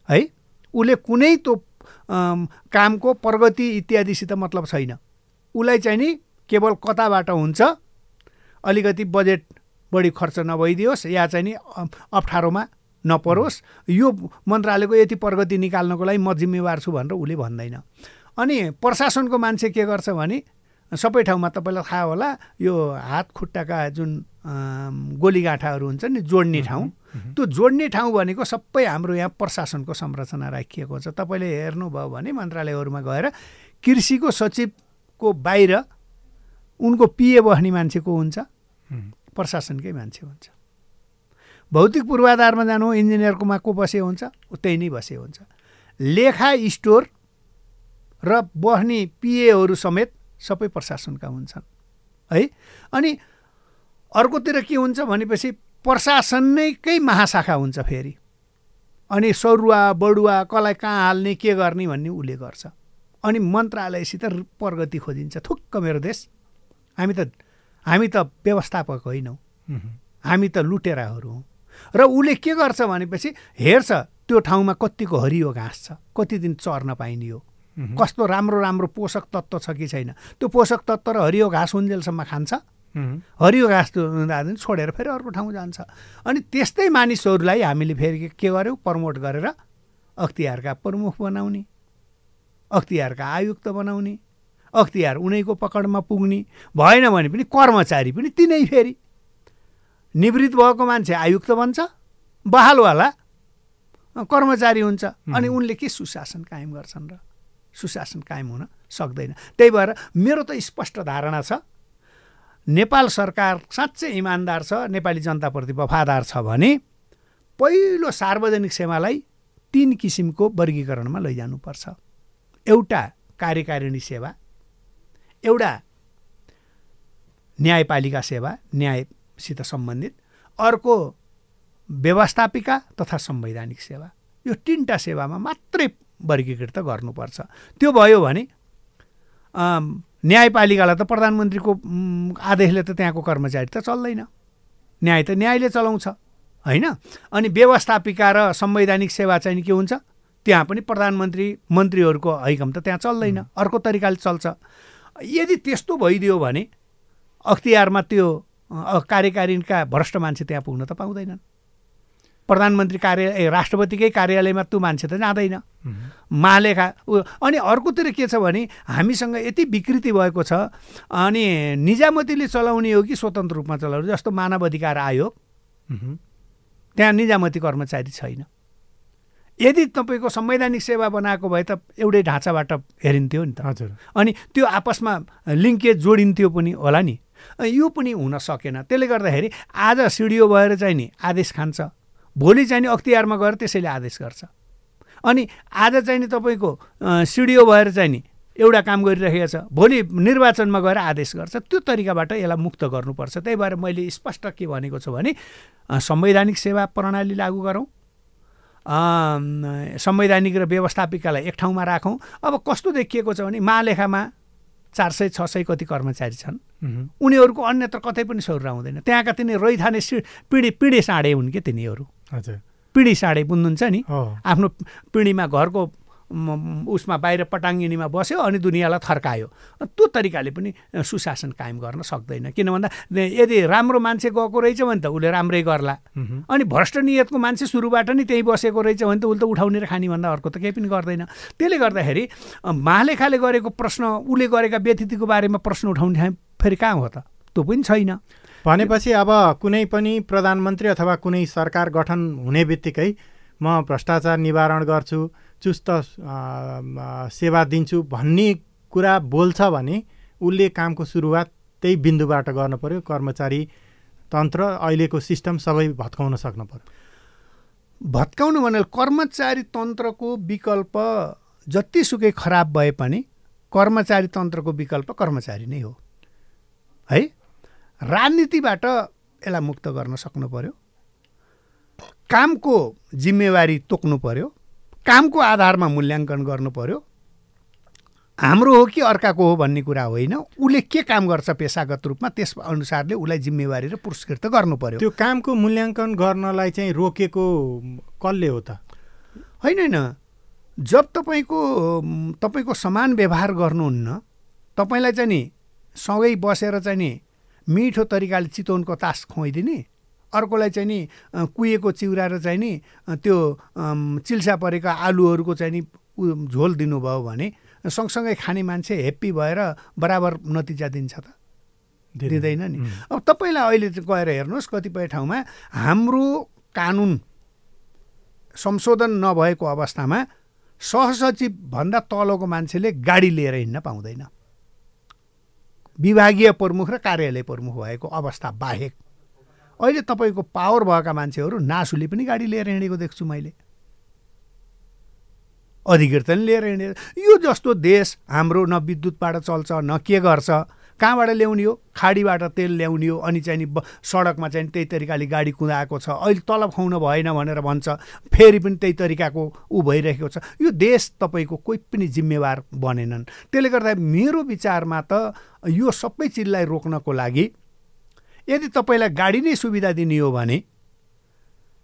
है? 0.09 0.21
उसले 0.75 0.95
कुनै 0.97 1.37
त्यो 1.37 1.55
कामको 2.73 3.13
प्रगति 3.15 3.69
इत्यादिसित 3.79 4.33
मतलब 4.35 4.67
छैन। 4.67 4.97
उसलाई 5.55 5.79
चाहिँ 5.79 5.99
नि 5.99 6.15
केवल 6.51 6.75
कताबाट 6.85 7.31
हुन्छ। 7.31 7.61
अलिकति 8.65 9.05
बजेट 9.07 9.45
बढी 9.93 10.11
खर्च 10.11 10.39
नभइदियोस् 10.41 11.07
या 11.07 11.27
चाहिँ 11.27 11.45
नि 11.45 11.53
अप्ठ्यारोमा 11.53 12.67
नपरोस्। 13.05 13.63
यो 13.91 14.11
मन्त्रालयको 14.49 14.95
यति 14.95 15.15
प्रगति 15.15 15.59
निकाल्नको 15.59 16.05
लागि 16.05 16.19
म 16.19 16.35
जिम्मेवार 16.35 16.79
छु 16.81 16.93
भनेर 16.93 17.13
उसले 17.13 17.37
भन्दैन। 17.37 17.77
अनि 18.39 18.71
प्रशासनको 18.81 19.39
मान्छे 19.39 19.71
के 19.71 19.85
गर्छ 19.85 20.11
भने 20.11 20.43
सबै 20.97 21.23
ठाउँमा 21.25 21.49
तपाईँलाई 21.49 21.85
थाहा 21.89 22.03
होला 22.03 22.29
यो 22.61 22.75
हात 22.93 23.27
खुट्टाका 23.33 23.89
जुन 23.97 24.11
गोलीगाँठाहरू 25.17 25.87
हुन्छ 25.87 26.05
नि 26.05 26.21
जोड्ने 26.21 26.61
ठाउँ 26.63 26.87
त्यो 27.37 27.47
जोड्ने 27.47 27.89
ठाउँ 27.89 28.13
भनेको 28.13 28.45
सबै 28.45 28.85
हाम्रो 28.85 29.15
यहाँ 29.15 29.33
प्रशासनको 29.39 29.93
संरचना 29.95 30.49
राखिएको 30.49 30.99
छ। 30.99 31.09
तपाईँले 31.17 31.49
हेर्नुभयो 31.49 32.09
भने 32.09 32.33
मन्त्रालयहरूमा 32.33 33.01
गएर 33.01 33.27
कृषिको 33.85 34.31
सचिवको 34.31 35.33
बाहिर 35.33 35.73
उनको 36.81 37.07
पिए 37.19 37.41
बस्ने 37.41 37.71
मान्छे 37.71 38.01
को 38.01 38.11
हुन्छ 38.13 38.39
प्रशासनकै 39.33 39.93
मान्छे 39.93 40.27
हुन्छ। 40.27 40.45
भौतिक 41.73 42.05
पूर्वाधारमा 42.05 42.65
जानु 42.65 42.93
इन्जिनियरकोमा 42.93 43.57
को 43.65 43.73
बसे 43.73 43.99
हुन्छ 43.99 44.23
त्यही 44.61 44.77
नै 44.77 44.89
बसे 44.91 45.15
हुन्छ। 45.17 45.39
लेखा 46.01 46.51
स्टोर 46.69 47.03
र 48.23 48.41
बस्ने 48.57 48.99
पिएहरू 49.21 49.75
समेत 49.75 50.11
सबै 50.43 50.69
प्रशासनका 50.69 51.29
हुन्छन्। 51.29 51.65
है? 52.31 52.43
अनि 52.93 53.11
अर्कोतिर 54.15 54.61
के 54.63 54.75
हुन्छ 54.75 55.01
भनेपछि 55.01 55.51
प्रशासन 55.85 56.45
नैकै 56.45 56.99
महाशाखा 56.99 57.55
हुन्छ 57.55 57.79
फेरि। 57.81 58.15
अनि 59.11 59.33
सरुवा 59.33 59.81
बडुवा 59.93 60.37
कसलाई 60.45 60.75
कहाँ 60.75 61.01
हाल्ने 61.07 61.35
के 61.35 61.55
गर्ने 61.55 61.87
भन्ने 61.87 62.09
उसले 62.09 62.37
गर्छ। 62.37 62.67
अनि 63.25 63.39
मन्त्रालयसित 63.39 64.25
प्रगति 64.59 64.99
खोजिन्छ। 64.99 65.37
थुक्क 65.39 65.77
मेरो 65.77 66.01
देश 66.01 66.29
हामी 66.99 67.15
त 67.15 67.31
हामी 67.87 68.09
त 68.09 68.17
व्यवस्थापक 68.45 69.03
होइनौँ। 69.07 69.37
हामी 70.25 70.49
त 70.49 70.59
लुटेराहरू 70.59 71.31
हौँ। 71.31 71.45
र 71.97 72.01
उसले 72.03 72.35
के 72.35 72.55
गर्छ 72.55 72.83
भनेपछि 72.83 73.29
हेर्छ 73.59 73.93
त्यो 74.29 74.39
ठाउँमा 74.39 74.73
कतिको 74.81 75.17
हरियो 75.19 75.53
घाँस 75.53 75.79
छ 75.85 75.93
कति 76.17 76.39
दिन 76.39 76.55
चर्न 76.55 76.95
पाइने 76.95 77.29
हो। 77.29 77.39
कस्तो 77.79 78.27
राम्रो 78.27 78.61
राम्रो 78.61 78.87
पोषक 78.93 79.25
तत्त्व 79.33 79.59
छ 79.59 79.71
कि 79.73 79.87
छैन? 79.89 80.13
त्यो 80.39 80.49
पोषक 80.49 80.81
तत्त्व 80.85 81.11
र 81.13 81.17
हरियो 81.25 81.49
घाँस 81.49 81.75
हुन्जेलसम्म 81.75 82.23
खान्छ। 82.25 82.53
हरियो 83.41 83.69
घाँस 83.69 83.89
छोडेर 84.61 84.91
फेरि 84.93 85.09
अर्को 85.09 85.31
ठाउँ 85.33 85.53
जान्छ। 85.53 85.81
अनि 86.27 86.41
त्यस्तै 86.53 86.89
मानिसहरूलाई 86.89 87.61
हामीले 87.63 87.95
फेरि 87.95 88.29
के 88.37 88.49
गर्यौँ? 88.49 88.77
प्रमोट 88.77 89.19
गरेर 89.19 89.47
अख्तियारका 90.17 90.73
प्रमुख 90.85 91.17
बनाउने 91.21 91.65
अख्तियारका 92.71 93.25
आयुक्त 93.25 93.69
बनाउने 93.69 94.19
अख्तियार 94.75 95.17
उनैको 95.17 95.55
पकडमा 95.55 96.01
पुग्ने 96.05 96.39
भएन 96.77 97.09
भने 97.09 97.29
पनि 97.29 97.45
कर्मचारी 97.49 98.13
पनि 98.13 98.29
तिनै 98.37 98.65
फेरि। 98.69 98.97
निवृत्त 100.15 100.55
भएको 100.57 100.85
मान्छे 100.85 101.15
आयुक्त 101.15 101.51
बन्छ 101.51 101.81
बहालवाला 102.47 103.09
कर्मचारी 104.29 104.81
हुन्छ। 104.81 105.05
अनि 105.33 105.49
उनले 105.49 105.75
के 105.75 105.89
सुशासन 105.89 106.43
कायम 106.45 106.73
गर्छन् 106.73 107.09
र? 107.09 107.17
सुशासन 107.75 108.21
कायम 108.21 108.49
हुन 108.51 108.67
सक्दैन। 108.91 109.33
त्यही 109.59 109.71
भएर 109.71 109.95
मेरो 110.17 110.43
त 110.43 110.59
स्पष्ट 110.61 111.01
धारणा 111.01 111.41
छ 111.43 111.53
नेपाल 112.67 113.07
सरकार 113.09 113.61
साँच्चै 113.71 114.11
इमान्दार 114.19 114.63
छ 114.63 114.73
नेपाली 114.91 115.21
जनताप्रति 115.21 115.73
वफादार 115.73 116.23
छ 116.25 116.37
भने 116.47 116.71
पहिलो 117.59 118.11
सार्वजनिक 118.11 118.73
सेवालाई 118.73 119.17
तिन 119.75 119.93
किसिमको 119.97 120.49
वर्गीकरणमा 120.51 121.19
लैजानुपर्छ। 121.19 121.85
एउटा 122.67 123.03
कार्यकारिणी 123.41 124.01
सेवा 124.01 124.31
एउटा 125.45 125.73
न्यायपालिका 127.59 128.21
सेवा 128.21 128.51
न्यायसित 128.75 129.63
सम्बन्धित 129.63 130.15
अर्को 130.59 130.95
व्यवस्थापिका 131.91 132.79
तथा 133.01 133.17
संवैधानिक 133.19 133.81
सेवा। 133.81 134.09
यो 134.47 134.55
तिनवटा 134.67 134.97
सेवामा 134.97 135.39
मात्रै 135.39 135.87
वर्गीकृत 136.23 136.79
गर्नुपर्छ। 136.79 137.39
त्यो 137.81 137.93
भयो 137.93 138.21
भने 138.23 138.43
न्यायपालिकालाई 140.23 140.97
त 140.97 141.03
प्रधानमन्त्रीको 141.03 141.73
आदेशले 142.39 142.83
त 142.83 142.91
त्यहाँको 142.95 143.21
कर्मचारी 143.21 143.69
त 143.69 143.79
चल्दैन। 143.83 144.23
न्याय 145.03 145.23
त 145.23 145.31
न्यायले 145.35 145.69
चलाउँछ 145.69 146.07
होइन? 146.67 146.85
अनि 147.33 147.49
व्यवस्थापिका 147.49 148.29
र 148.33 148.39
संवैधानिक 148.55 149.11
सेवा 149.11 149.39
चाहिँ 149.39 149.63
के 149.63 149.73
हुन्छ? 149.73 149.93
त्यहाँ 150.47 150.65
पनि 150.65 150.81
प्रधानमन्त्री 150.83 151.47
मन्त्रीहरूको 151.71 152.33
हैकम 152.47 152.71
त 152.73 152.79
त्यहाँ 152.87 152.99
चल्दैन 152.99 153.39
अर्को 153.55 153.79
तरिकाले 153.79 154.17
चल्छ। 154.17 154.47
यदि 155.23 155.57
त्यस्तो 155.67 155.97
भइदियो 155.99 156.39
भने 156.39 156.63
अख्तियारमा 157.47 158.01
त्यो 158.11 158.27
कार्यकारिणीका 159.07 159.85
भ्रष्ट 159.85 160.17
मान्छे 160.17 160.45
त्यहाँ 160.45 160.63
पुग्न 160.63 160.85
त 160.87 160.93
पाउँदैनन्। 160.95 161.39
प्रधानमन्त्री 162.49 162.99
कार्य 162.99 163.49
राष्ट्रपतिकै 163.51 164.11
कार्यालयमा 164.11 164.63
त्यो 164.69 164.79
मान्छे 164.81 165.07
त 165.09 165.15
जाँदैन। 165.17 165.57
महालेखा 166.33 166.87
अनि 167.43 167.57
अर्कोतिर 167.57 168.11
के 168.13 168.27
छ 168.27 168.35
भने 168.37 168.63
हामीसँग 168.89 169.37
यति 169.37 169.65
विकृति 169.65 170.13
भएको 170.13 170.43
छ 170.43 170.53
अनि 171.09 171.45
निजामतीले 171.79 172.47
चलाउने 172.47 172.93
हो 172.93 173.03
कि 173.03 173.17
स्वतन्त्र 173.17 173.55
रूपमा 173.57 173.77
चलाउने 173.77 174.09
जस्तो 174.09 174.31
मानव 174.31 174.67
अधिकार 174.67 174.99
आयोग 174.99 175.33
त्यहाँ 176.97 177.13
निजामती 177.13 177.61
कर्मचारी 177.61 178.11
छैन। 178.11 178.45
यदि 179.61 179.85
तपाईँको 179.95 180.29
संवैधानिक 180.29 180.83
सेवा 180.83 181.09
बनाएको 181.09 181.49
भए 181.49 181.63
त 181.63 181.81
एउटै 182.01 182.23
ढाँचाबाट 182.23 182.73
हेरिन्थ्यो 183.05 183.45
नि 183.45 183.53
त। 183.53 183.61
हजुर। 183.63 183.91
अनि 184.17 184.31
त्यो 184.55 184.65
आपसमा 184.67 185.13
लिङ्केज 185.55 185.97
जोडिन्थ्यो 186.03 186.49
पनि 186.51 186.73
होला 186.73 187.01
नि। 187.01 187.19
यो 187.61 187.89
पनि 187.89 188.13
हुन 188.13 188.39
सकेन। 188.39 188.83
त्यसले 188.89 189.07
गर्दाखेरि 189.07 189.49
आज 189.71 190.01
सिडिओ 190.09 190.49
भएर 190.49 190.77
चाहिँ 190.77 190.95
नि 190.95 191.07
आदेश 191.21 191.53
खान्छ। 191.53 191.81
भोलि 192.37 192.65
चाहिँ 192.67 192.83
नि 192.83 192.89
अख्तियारमा 192.89 193.37
गएर 193.37 193.55
त्यसैले 193.61 193.89
आदेश 193.89 194.19
गर्छ। 194.23 194.45
अनि 195.25 195.43
आज 195.71 195.95
चाहिँ 196.07 196.21
नि 196.21 196.27
तपाईँको 196.27 196.71
सिडिओ 197.27 197.65
भएर 197.67 197.91
चाहिँ 197.93 198.11
नि 198.11 198.23
एउटा 198.57 198.81
काम 198.85 199.03
गरिरहेको 199.03 199.47
छ। 199.47 199.57
भोलि 199.73 200.03
निर्वाचनमा 200.03 200.81
गएर 200.81 200.99
आदेश 200.99 201.37
गर्छ। 201.37 201.57
त्यो 201.57 201.79
तरिकाबाट 201.81 202.33
यसलाई 202.33 202.59
मुक्त 202.59 202.85
गर्नुपर्छ। 202.85 203.39
त्यही 203.39 203.57
भएर 203.57 203.75
मैले 203.81 204.09
स्पष्ट 204.11 204.47
के 204.59 204.67
भनेको 204.67 204.99
छु 205.01 205.13
भने 205.13 205.35
संवैधानिक 205.89 206.59
सेवा 206.59 206.85
प्रणाली 206.93 207.35
लागू 207.35 207.61
गरौँ। 207.61 207.87
संवैधानिक 209.97 210.57
र 210.57 210.65
व्यवस्थापिकालाई 210.67 211.43
एक 211.49 211.57
ठाउँमा 211.57 211.85
राखौँ। 211.85 212.19
अब 212.45 212.63
कस्तो 212.67 212.91
देखिएको 212.93 213.33
छ 213.35 213.41
भने 213.41 213.61
महालेखामा 213.61 214.21
चार 214.95 215.11
सय 215.11 215.29
छ 215.33 215.49
सय 215.49 215.65
कति 215.65 215.85
कर्मचारी 215.89 216.37
छन्। 216.37 216.59
उनीहरूको 217.17 217.63
अन्यत्र 217.63 217.99
कतै 218.05 218.25
पनि 218.29 218.41
सौर्य 218.45 218.69
हुँदैन। 218.69 219.01
त्यहाँका 219.01 219.33
तिनी 219.33 219.57
रैथाने 219.57 220.01
पिँढी 220.51 220.71
पिँढी 220.77 221.01
साँडे 221.01 221.33
हुन् 221.33 221.49
कि 221.49 221.61
तिनीहरू? 221.63 222.05
हजुर। 222.33 222.57
पिँढी 222.95 223.15
साँडे 223.15 223.45
बुन्नुहुन्छ 223.45 223.83
नि। 223.83 224.01
आफ्नो 224.09 224.69
पिँढीमा 225.13 225.47
घरको 225.47 225.83
उसमा 226.33 227.17
बाहिर 227.21 227.45
पटाङ्गिनीमा 227.45 228.09
बस्यो 228.09 228.41
अनि 228.41 228.59
दुनियाँलाई 228.65 229.01
थर्कायो। 229.05 229.47
त्यो 229.85 230.07
तरिकाले 230.17 230.51
पनि 230.57 230.73
सुशासन 231.05 231.53
कायम 231.61 231.77
गर्न 231.77 232.01
सक्दैन। 232.09 232.57
किन 232.57 232.73
भन्दा 232.73 232.89
यदि 233.13 233.57
राम्रो 233.69 234.01
मान्छे 234.01 234.33
गएको 234.33 234.59
रहेछ 234.65 234.81
भने 234.81 235.01
त 235.05 235.13
उसले 235.13 235.29
राम्रै 235.29 235.61
गर्ला। 235.61 235.95
अनि 236.49 236.65
भ्रष्ट 236.65 237.05
नियतको 237.05 237.37
मान्छे 237.37 237.67
सुरुबाट 237.69 238.17
नि 238.17 238.25
त्यहीँ 238.25 238.49
बसेको 238.49 238.81
रहेछ 238.81 239.05
भने 239.05 239.21
त 239.21 239.25
उसले 239.29 239.41
त 239.41 239.45
उठाउने 239.45 239.79
र 239.85 239.87
खाने 239.93 240.09
भन्दा 240.09 240.33
अर्को 240.33 240.49
त 240.49 240.57
केही 240.57 240.73
पनि 240.73 240.89
गर्दैन। 240.89 241.23
त्यसले 241.61 241.77
गर्दाखेरि 241.85 242.25
महालेखाले 242.65 243.37
गरेको 243.37 243.69
प्रश्न 243.77 244.25
उसले 244.25 244.47
गरेका 244.49 244.79
व्यतिथिको 244.81 245.27
बारेमा 245.29 245.61
प्रश्न 245.61 245.93
उठाउने 245.93 246.31
फेरि 246.57 246.77
कहाँ 246.81 246.97
हो 246.97 247.09
त? 247.13 247.29
त्यो 247.53 247.61
पनि 247.61 247.85
छैन। 247.85 248.17
भनेपछि 248.67 249.13
अब 249.13 249.31
कुनै 249.63 249.85
पनि 249.93 250.19
प्रधानमन्त्री 250.31 250.89
अथवा 250.89 251.15
कुनै 251.17 251.45
सरकार 251.47 251.91
गठन 251.91 252.21
हुने 252.45 252.65
बित्तिकै 252.65 253.09
म 253.61 253.81
भ्रष्टाचार 253.89 254.39
निवारण 254.39 254.85
गर्छु 254.85 255.19
चुस्त 255.63 255.91
सेवा 257.39 257.65
दिन्छु 257.73 258.03
भन्ने 258.13 258.49
कुरा 258.93 259.19
बोल्छ 259.35 259.61
भने 259.75 260.03
उसले 260.41 260.69
कामको 260.79 261.05
सुरुवात 261.05 261.51
त्यही 261.83 261.97
बिन्दुबाट 262.07 262.51
गर्नु 262.51 262.77
पऱ्यो 262.77 263.01
कर्मचारी 263.11 263.61
तन्त्र 264.33 264.63
अहिलेको 264.63 265.21
सिस्टम 265.21 265.59
सबै 265.67 265.89
भत्काउन 265.99 266.37
सक्नु 266.45 266.65
पऱ्यो 266.65 268.11
भत्काउनु 268.13 268.61
भने 268.63 268.83
कर्मचारी 268.99 269.63
तन्त्रको 269.75 270.37
विकल्प 270.49 270.97
जतिसुकै 271.67 272.31
खराब 272.39 272.73
भए 272.79 272.91
पनि 273.03 273.25
कर्मचारी 273.73 274.27
तन्त्रको 274.37 274.73
विकल्प 274.81 275.11
कर्मचारी 275.19 275.67
नै 275.67 275.81
हो। 275.81 275.97
है? 277.09 277.23
राजनीतिबाट 278.03 278.85
यसलाई 278.85 279.61
मुक्त 279.61 279.89
गर्न 279.89 280.17
सक्नु 280.17 280.49
पऱ्यो 280.49 280.73
कामको 282.31 282.77
जिम्मेवारी 283.15 283.79
तोक्नु 283.91 284.19
पऱ्यो 284.19 284.47
कामको 285.07 285.39
आधारमा 285.39 285.89
मूल्याङ्कन 285.89 286.45
गर्नु 286.45 286.71
पर्यो। 286.71 286.99
हाम्रो 288.39 288.75
हो 288.75 288.85
कि 288.87 289.01
अर्काको 289.01 289.43
हो 289.49 289.57
भन्ने 289.57 289.83
कुरा 289.83 290.05
होइन। 290.05 290.35
उसले 290.35 290.81
के 290.81 291.03
काम 291.03 291.27
गर्छ 291.29 291.51
पेसागत 291.51 292.07
रूपमा 292.07 292.29
त्यस 292.29 292.55
अनुसारले 292.59 293.15
उसलाई 293.15 293.39
जिम्मेवारी 293.39 293.89
र 293.89 293.97
पुरस्कृत 293.97 294.47
गर्नु 294.47 294.77
पर्यो। 294.77 294.99
त्यो 294.99 295.11
कामको 295.11 295.55
मूल्याङ्कन 295.55 296.15
गर्नलाई 296.15 296.71
चाहिँ 296.71 296.93
रोकेको 296.93 297.45
कसले 298.23 298.49
हो 298.49 298.61
त? 298.61 298.79
होइन 299.63 299.79
होइन। 299.79 299.97
जब 300.79 301.05
तपाईँको 301.15 301.61
तपाईँको 302.43 302.75
समान 302.75 303.15
व्यवहार 303.15 303.53
गर्नुहुन्न 303.53 304.21
तपाईँलाई 304.79 305.13
चाहिँ 305.13 305.29
नि 305.29 305.51
सँगै 305.97 306.35
बसेर 306.35 306.79
चाहिँ 306.79 306.99
नि 306.99 307.11
मिठो 307.69 308.05
तरिकाले 308.05 308.49
चितवनको 308.49 308.95
तास 308.95 309.25
खुवाइदिने 309.31 309.79
अर्कोलाई 310.33 310.71
चाहिँ 310.71 310.89
नि 310.89 311.09
कुहिएको 311.35 311.93
चिउरा 311.93 312.27
र 312.27 312.39
चाहिँ 312.41 312.59
नि 312.59 312.73
त्यो 313.23 313.37
चिल्सा 314.25 314.57
परेका 314.57 314.93
आलुहरूको 314.93 315.55
चाहिँ 315.55 315.73
नि 315.73 315.81
झोल 316.49 316.75
दिनुभयो 316.75 317.23
भने 317.23 317.53
सँगसँगै 317.85 318.35
खाने 318.35 318.63
मान्छे 318.63 318.95
हेप्पी 319.03 319.33
भएर 319.33 319.61
बराबर 319.99 320.33
नतिजा 320.47 320.89
दिन्छ 320.89 321.15
त। 321.19 321.27
दिँदैन। 322.15 322.63
नि। 322.63 322.79
अब 323.11 323.19
तपाईँलाई 323.27 323.65
अहिले 323.69 323.89
गएर 324.05 324.29
हेर्नुहोस् 324.29 324.69
कतिपय 324.69 325.07
ठाउँमा 325.09 325.39
हाम्रो 325.73 326.25
कानुन 326.75 327.21
संशोधन 328.57 329.11
नभएको 329.25 329.65
अवस्थामा 329.67 330.19
सहसचिवभन्दा 330.81 332.01
तलको 332.13 332.47
मान्छेले 332.47 332.93
गाडी 333.01 333.31
लिएर 333.31 333.55
हिँड्न 333.55 333.81
पाउँदैन। 333.81 334.23
विभागीय 336.03 336.53
प्रमुख 336.53 336.91
र 336.91 336.99
कार्यालय 336.99 337.43
प्रमुख 337.43 337.75
भएको 337.85 338.09
अवस्था 338.09 338.51
बाहेक 338.51 338.95
अहिले 339.81 340.01
तपाईँको 340.01 340.43
पावर 340.43 340.85
भएका 340.85 341.13
मान्छेहरू 341.13 341.59
नासुले 341.59 342.07
पनि 342.07 342.25
गाडी 342.25 342.47
लिएर 342.47 342.69
हिँडेको 342.69 342.97
देख्छु 342.97 343.25
मैले। 343.25 343.53
अधिकृतले 345.87 346.45
लिएर 346.47 346.65
हिँडेर 346.65 346.95
यो 347.19 347.37
जस्तो 347.39 347.75
देश 347.75 348.17
हाम्रो 348.31 348.65
न 348.67 348.75
विद्युतबाट 348.83 349.37
चल्छ 349.37 349.73
न 349.73 349.99
के 349.99 350.21
गर्छ? 350.21 350.51
कहाँबाट 351.03 351.31
ल्याउने 351.35 351.65
हो? 351.65 351.75
खाडीबाट 351.97 352.43
तेल 352.55 352.77
ल्याउने 352.79 353.07
हो। 353.07 353.19
अनि 353.19 353.41
चाहिँ 353.43 353.59
नि 353.59 353.67
सडकमा 354.03 354.49
चाहिँ 354.49 354.69
त्यही 354.71 354.87
तरिकाले 354.87 355.27
गाडी 355.27 355.51
कुदाएको 355.51 355.99
छ। 355.99 356.09
अहिले 356.23 356.47
तलब 356.47 356.71
खुवाउन 356.71 356.95
भएन 357.03 357.29
भनेर 357.35 357.61
भन्छ। 357.61 357.89
फेरि 358.31 358.59
पनि 358.63 358.77
त्यही 358.79 358.95
तरिकाको 358.95 359.43
ऊ 359.67 359.83
भइरहेको 359.83 360.29
छ। 360.29 360.39
यो 360.63 360.71
देश 360.71 361.13
तपाईँको 361.19 361.57
कोही 361.67 361.79
पनि 361.91 362.07
जिम्मेवार 362.07 362.63
बनेनन्। 362.71 363.51
त्यसले 363.51 363.69
गर्दा 363.69 363.95
मेरो 363.99 364.43
विचारमा 364.47 365.01
त 365.11 365.35
यो 365.67 365.91
सबै 365.91 366.29
चिजलाई 366.29 366.65
रोक्नको 366.71 367.13
लागि 367.13 367.51
यदि 368.49 368.69
तपाईँलाई 368.71 369.11
गाडी 369.11 369.41
नै 369.43 369.55
सुविधा 369.55 369.93
दिने 369.93 370.19
हो 370.19 370.31
भने 370.33 370.59